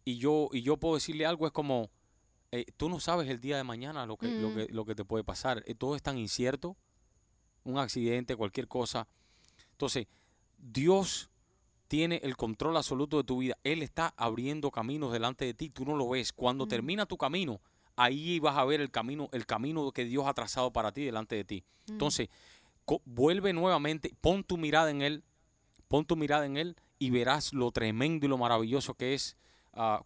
y 0.07 0.19
yo, 0.19 0.47
y 0.53 0.61
yo 0.61 0.77
puedo 0.77 0.95
decirle 0.95 1.25
algo, 1.25 1.47
es 1.47 1.51
como, 1.51 1.89
eh, 2.53 2.63
tú 2.77 2.87
no 2.87 3.01
sabes 3.01 3.27
el 3.27 3.41
día 3.41 3.57
de 3.57 3.65
mañana 3.65 4.05
lo 4.05 4.15
que, 4.15 4.29
lo, 4.29 4.51
mm. 4.51 4.55
que, 4.55 4.67
lo 4.69 4.85
que 4.85 4.95
te 4.95 5.03
puede 5.03 5.25
pasar. 5.25 5.63
Eh, 5.67 5.75
todo 5.75 5.97
es 5.97 6.01
tan 6.01 6.17
incierto, 6.17 6.77
un 7.65 7.77
accidente, 7.77 8.37
cualquier 8.37 8.69
cosa. 8.69 9.05
Entonces, 9.71 10.07
Dios 10.57 11.29
tiene 11.89 12.21
el 12.23 12.37
control 12.37 12.77
absoluto 12.77 13.17
de 13.17 13.25
tu 13.25 13.39
vida. 13.39 13.57
Él 13.65 13.81
está 13.83 14.13
abriendo 14.15 14.71
caminos 14.71 15.11
delante 15.11 15.43
de 15.43 15.53
ti, 15.53 15.69
tú 15.69 15.83
no 15.83 15.97
lo 15.97 16.07
ves. 16.07 16.31
Cuando 16.31 16.67
mm. 16.67 16.69
termina 16.69 17.05
tu 17.05 17.17
camino, 17.17 17.59
ahí 17.97 18.39
vas 18.39 18.55
a 18.55 18.63
ver 18.63 18.79
el 18.79 18.91
camino, 18.91 19.27
el 19.33 19.45
camino 19.45 19.91
que 19.91 20.05
Dios 20.05 20.25
ha 20.25 20.33
trazado 20.33 20.71
para 20.71 20.93
ti 20.93 21.03
delante 21.03 21.35
de 21.35 21.43
ti. 21.43 21.65
Mm. 21.87 21.91
Entonces, 21.91 22.29
vuelve 23.03 23.51
nuevamente, 23.51 24.13
pon 24.21 24.45
tu 24.45 24.55
mirada 24.55 24.89
en 24.89 25.01
Él, 25.01 25.25
pon 25.89 26.05
tu 26.05 26.15
mirada 26.15 26.45
en 26.45 26.55
Él 26.55 26.77
y 26.97 27.09
verás 27.09 27.51
lo 27.51 27.71
tremendo 27.71 28.25
y 28.25 28.29
lo 28.29 28.37
maravilloso 28.37 28.93
que 28.93 29.13
es 29.13 29.35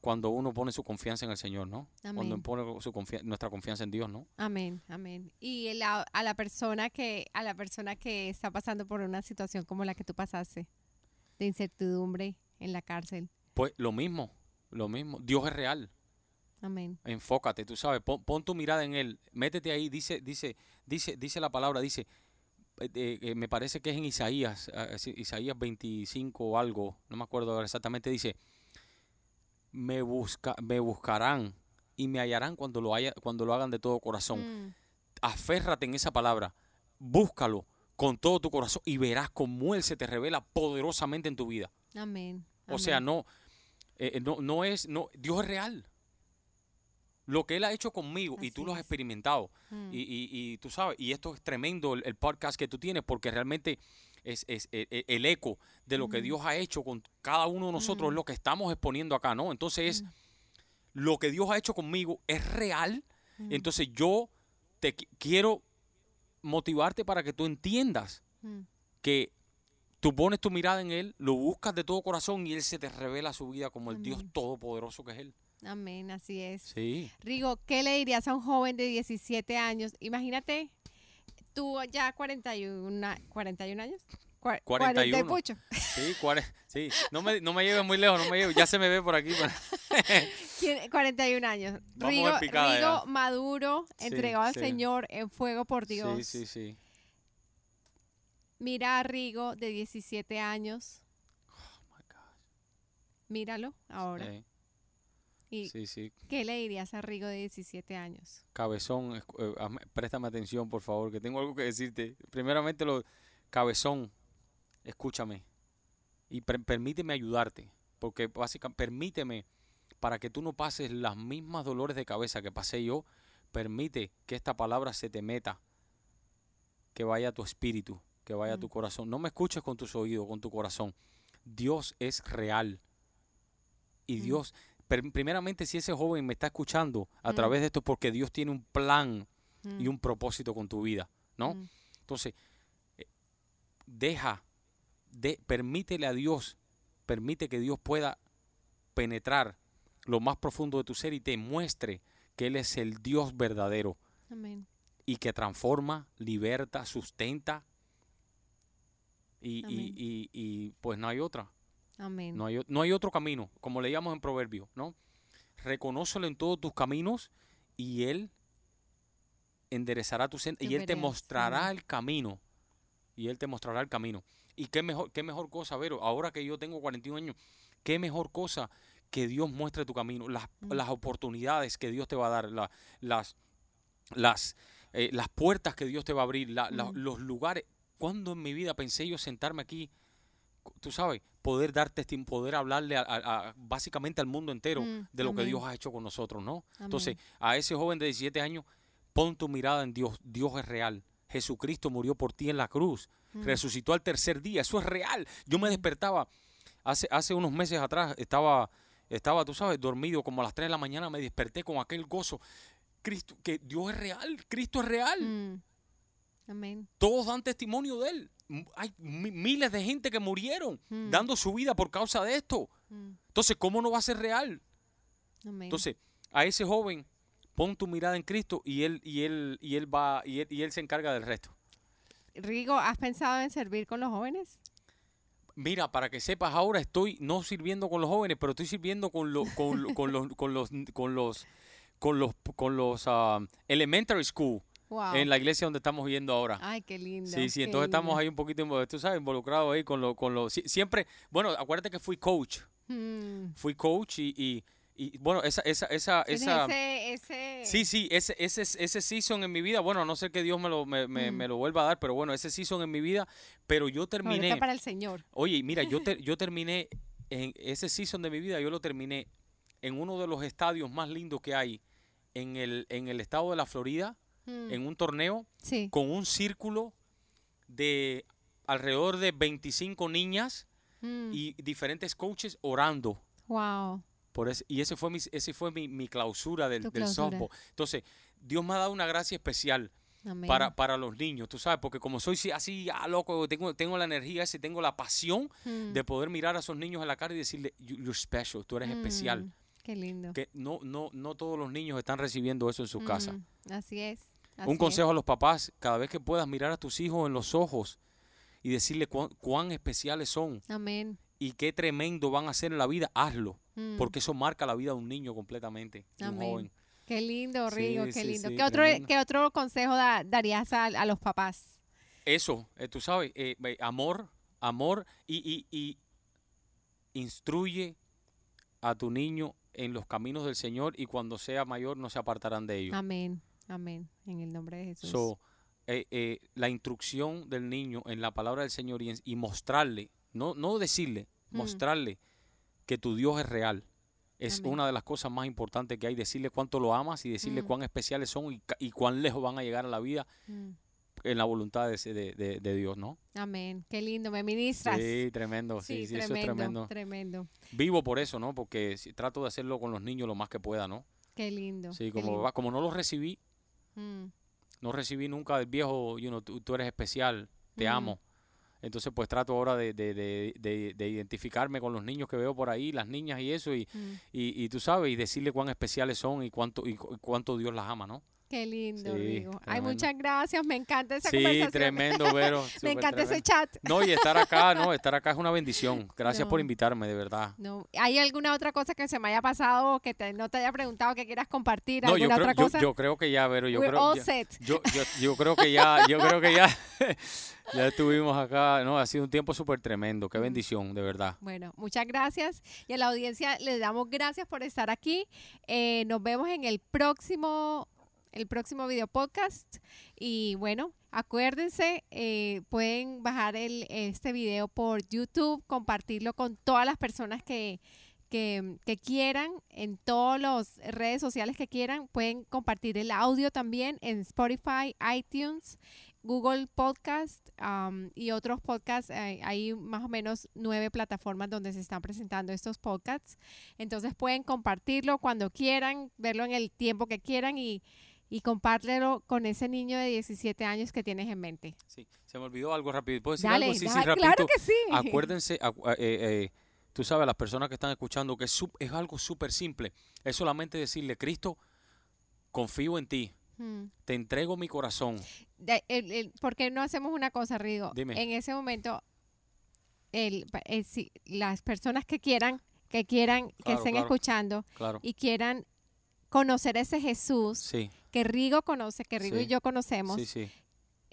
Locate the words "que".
6.89-7.27, 7.95-8.29, 9.95-10.03, 23.81-23.89, 47.45-47.57, 52.57-52.67, 56.09-56.21, 58.23-58.33, 61.17-61.31, 67.23-67.33, 69.01-69.31, 75.03-75.11, 111.11-111.19, 111.53-111.63, 120.17-120.29, 122.41-122.51, 124.25-124.35, 126.93-127.03, 128.23-128.33, 147.47-147.59, 152.35-152.47, 155.17-155.33, 176.31-176.43, 179.11-179.27, 181.77-181.91, 185.75-185.85, 195.33-195.45, 213.41-213.59, 220.11-220.19, 236.09-236.21, 251.89-251.99, 260.29-260.43, 271.41-271.55, 300.31-300.47, 306.09-306.19, 342.85-342.97, 345.99-346.07, 360.49-360.59, 372.27-372.35, 388.93-389.07, 390.01-390.13, 391.15-391.25, 393.15-393.31, 395.55-395.71, 396.41-396.53, 417.43-417.79, 418.29-418.97, 421.57-421.67, 437.07-437.19, 440.93-441.03, 444.47-444.57, 447.67-447.75, 448.37-448.45, 462.05-462.21, 462.87-463.03, 463.65-463.73, 468.11-468.23, 469.05-469.19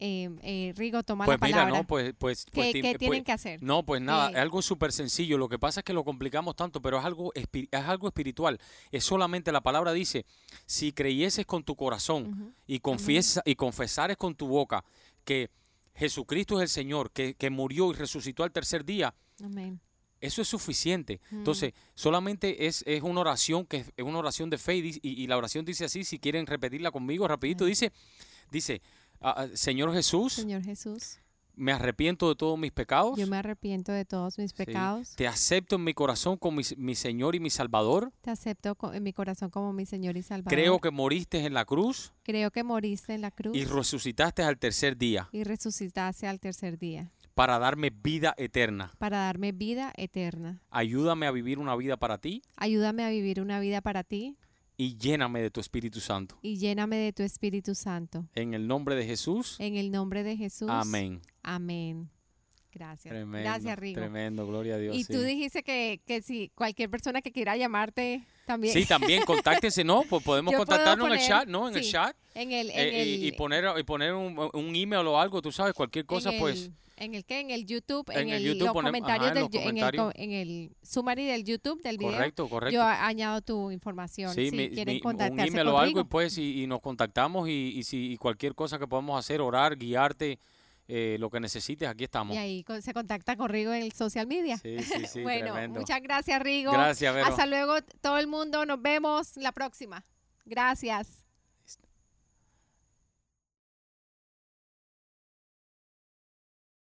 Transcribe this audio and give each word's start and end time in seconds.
Eh, 0.00 0.30
eh, 0.42 0.72
Rigo, 0.76 1.02
toma 1.02 1.24
pues 1.24 1.34
la 1.34 1.38
palabra. 1.40 1.64
Mira, 1.66 1.78
no, 1.78 1.84
pues, 1.84 2.14
pues, 2.16 2.46
pues 2.52 2.72
¿Qué, 2.72 2.80
tienen 2.80 2.98
pues, 2.98 3.24
que 3.24 3.32
hacer? 3.32 3.62
No, 3.62 3.82
pues 3.82 4.00
nada, 4.00 4.30
es 4.30 4.36
algo 4.36 4.62
súper 4.62 4.92
sencillo. 4.92 5.38
Lo 5.38 5.48
que 5.48 5.58
pasa 5.58 5.80
es 5.80 5.84
que 5.84 5.92
lo 5.92 6.04
complicamos 6.04 6.54
tanto, 6.54 6.80
pero 6.80 6.98
es 6.98 7.04
algo, 7.04 7.32
es 7.34 7.48
algo 7.72 8.06
espiritual. 8.06 8.60
Es 8.92 9.02
solamente 9.02 9.50
la 9.50 9.60
palabra 9.60 9.92
dice, 9.92 10.24
si 10.66 10.92
creyeses 10.92 11.46
con 11.46 11.64
tu 11.64 11.74
corazón 11.74 12.54
y, 12.66 12.78
confiesa, 12.78 13.42
y 13.44 13.56
confesares 13.56 14.16
con 14.16 14.36
tu 14.36 14.46
boca 14.46 14.84
que 15.24 15.50
Jesucristo 15.96 16.58
es 16.58 16.62
el 16.62 16.68
Señor, 16.68 17.10
que, 17.10 17.34
que 17.34 17.50
murió 17.50 17.90
y 17.90 17.94
resucitó 17.94 18.44
al 18.44 18.52
tercer 18.52 18.84
día, 18.84 19.12
Amén. 19.42 19.80
Eso 20.20 20.42
es 20.42 20.48
suficiente. 20.48 21.20
Mm. 21.30 21.38
Entonces, 21.38 21.74
solamente 21.94 22.66
es, 22.66 22.82
es, 22.86 23.02
una 23.02 23.20
oración 23.20 23.66
que 23.66 23.84
es 23.96 24.04
una 24.04 24.18
oración 24.18 24.50
de 24.50 24.58
fe 24.58 24.76
y, 24.76 25.26
la 25.26 25.36
oración 25.36 25.64
dice 25.64 25.84
así, 25.84 26.04
si 26.04 26.18
quieren 26.18 26.46
repetirla 26.46 26.90
conmigo 26.90 27.28
rapidito, 27.28 27.64
dice, 27.64 27.92
dice, 28.50 28.82
ah, 29.20 29.34
ah, 29.38 29.46
Señor 29.54 29.92
Jesús. 29.92 30.34
Señor 30.34 30.62
Jesús. 30.62 31.18
Me 31.54 31.72
arrepiento 31.72 32.28
de 32.28 32.36
todos 32.36 32.56
mis 32.56 32.70
pecados. 32.70 33.18
Yo 33.18 33.26
me 33.26 33.36
arrepiento 33.36 33.90
de 33.90 34.04
todos 34.04 34.38
mis 34.38 34.52
pecados. 34.52 35.16
Te 35.16 35.26
acepto 35.26 35.74
en 35.74 35.82
mi 35.82 35.92
corazón 35.92 36.36
como 36.36 36.60
mi, 36.76 36.94
Señor 36.94 37.34
y 37.34 37.40
mi 37.40 37.50
Salvador. 37.50 38.12
Te 38.20 38.30
acepto 38.30 38.76
en 38.92 39.02
mi 39.02 39.12
corazón 39.12 39.50
como 39.50 39.72
mi 39.72 39.84
Señor 39.84 40.16
y 40.16 40.22
Salvador. 40.22 40.56
Creo 40.56 40.78
que 40.78 40.92
moriste 40.92 41.44
en 41.44 41.54
la 41.54 41.64
cruz. 41.64 42.12
Creo 42.22 42.52
que 42.52 42.62
moriste 42.62 43.12
en 43.12 43.22
la 43.22 43.32
cruz. 43.32 43.56
Y 43.56 43.64
resucitaste 43.64 44.44
al 44.44 44.56
tercer 44.56 44.96
día. 44.96 45.28
Y 45.32 45.42
resucitaste 45.42 46.28
al 46.28 46.38
tercer 46.38 46.78
día 46.78 47.10
para 47.38 47.60
darme 47.60 47.90
vida 47.90 48.34
eterna. 48.36 48.92
Para 48.98 49.18
darme 49.18 49.52
vida 49.52 49.92
eterna. 49.96 50.60
Ayúdame 50.70 51.28
a 51.28 51.30
vivir 51.30 51.60
una 51.60 51.76
vida 51.76 51.96
para 51.96 52.18
ti. 52.18 52.42
Ayúdame 52.56 53.04
a 53.04 53.10
vivir 53.10 53.40
una 53.40 53.60
vida 53.60 53.80
para 53.80 54.02
ti. 54.02 54.36
Y 54.76 54.96
lléname 54.96 55.40
de 55.40 55.52
tu 55.52 55.60
Espíritu 55.60 56.00
Santo. 56.00 56.36
Y 56.42 56.56
lléname 56.56 56.96
de 56.96 57.12
tu 57.12 57.22
Espíritu 57.22 57.76
Santo. 57.76 58.26
En 58.34 58.54
el 58.54 58.66
nombre 58.66 58.96
de 58.96 59.06
Jesús. 59.06 59.54
En 59.60 59.76
el 59.76 59.92
nombre 59.92 60.24
de 60.24 60.36
Jesús. 60.36 60.68
Amén. 60.68 61.22
Amén. 61.44 62.10
Gracias. 62.72 63.14
Gracias, 63.14 63.78
Rigo. 63.78 64.00
Tremendo, 64.00 64.44
gloria 64.44 64.74
a 64.74 64.78
Dios. 64.78 64.96
Y 64.96 65.04
tú 65.04 65.20
dijiste 65.20 65.62
que, 65.62 66.00
que 66.04 66.22
si 66.22 66.48
cualquier 66.56 66.90
persona 66.90 67.22
que 67.22 67.30
quiera 67.30 67.56
llamarte 67.56 68.24
también. 68.46 68.74
Sí, 68.74 68.84
también 68.84 69.22
contáctense, 69.26 69.84
¿no? 69.84 70.02
Pues 70.10 70.24
podemos 70.24 70.56
contactarnos 70.56 71.06
en 71.06 71.12
el 71.12 71.20
chat, 71.20 71.46
¿no? 71.46 71.68
En 71.68 71.76
el 71.76 71.88
chat. 71.88 72.16
En 72.34 72.50
el, 72.50 72.68
eh, 72.70 73.04
y, 73.04 73.30
poner, 73.30 73.64
y 73.78 73.84
poner 73.84 74.12
un, 74.14 74.50
un, 74.52 74.74
email 74.74 75.06
o 75.06 75.20
algo, 75.20 75.40
tú 75.40 75.52
sabes, 75.52 75.72
cualquier 75.72 76.04
cosa, 76.04 76.32
pues. 76.36 76.72
¿En 76.98 77.14
el 77.14 77.24
qué? 77.24 77.40
En 77.40 77.50
el 77.50 77.66
YouTube, 77.66 78.10
en, 78.10 78.28
el, 78.28 78.58
los 78.58 78.72
comentarios, 78.72 79.34
del, 79.34 79.48
en, 79.52 79.78
el, 79.78 80.12
en 80.14 80.32
el 80.32 80.76
summary 80.82 81.26
del 81.26 81.44
YouTube 81.44 81.82
del 81.82 81.98
video. 81.98 82.12
Correcto, 82.12 82.48
correcto. 82.48 82.74
Yo 82.74 82.82
añado 82.82 83.40
tu 83.40 83.70
información 83.70 84.34
si 84.34 84.50
quieren 84.50 85.00
contactarse 85.00 85.50
un 85.52 85.58
email 85.58 85.68
o 85.68 85.78
algo 85.78 86.00
y 86.00 86.04
pues 86.04 86.38
y, 86.38 86.66
nos 86.66 86.80
contactamos 86.80 87.48
y, 87.48 87.72
y 87.76 87.82
si 87.84 88.16
cualquier 88.16 88.54
cosa 88.54 88.78
que 88.78 88.86
podamos 88.86 89.18
hacer, 89.18 89.40
orar, 89.40 89.76
guiarte, 89.76 90.38
eh, 90.90 91.18
lo 91.20 91.28
que 91.28 91.38
necesites, 91.38 91.86
aquí 91.86 92.04
estamos. 92.04 92.34
Y 92.34 92.38
ahí 92.38 92.64
se 92.80 92.94
contacta 92.94 93.36
con 93.36 93.50
Rigo 93.50 93.74
en 93.74 93.82
el 93.82 93.92
social 93.92 94.26
media. 94.26 94.56
Sí, 94.56 94.78
sí, 94.82 95.06
sí. 95.06 95.20
bueno, 95.22 95.54
muchas 95.68 96.00
gracias, 96.00 96.40
Rigo. 96.40 96.72
Gracias, 96.72 97.14
Vero. 97.14 97.26
Hasta 97.26 97.44
luego, 97.44 97.74
todo 98.00 98.16
el 98.16 98.26
mundo. 98.26 98.64
Nos 98.64 98.80
vemos 98.80 99.36
la 99.36 99.52
próxima. 99.52 100.06
Gracias. 100.46 101.17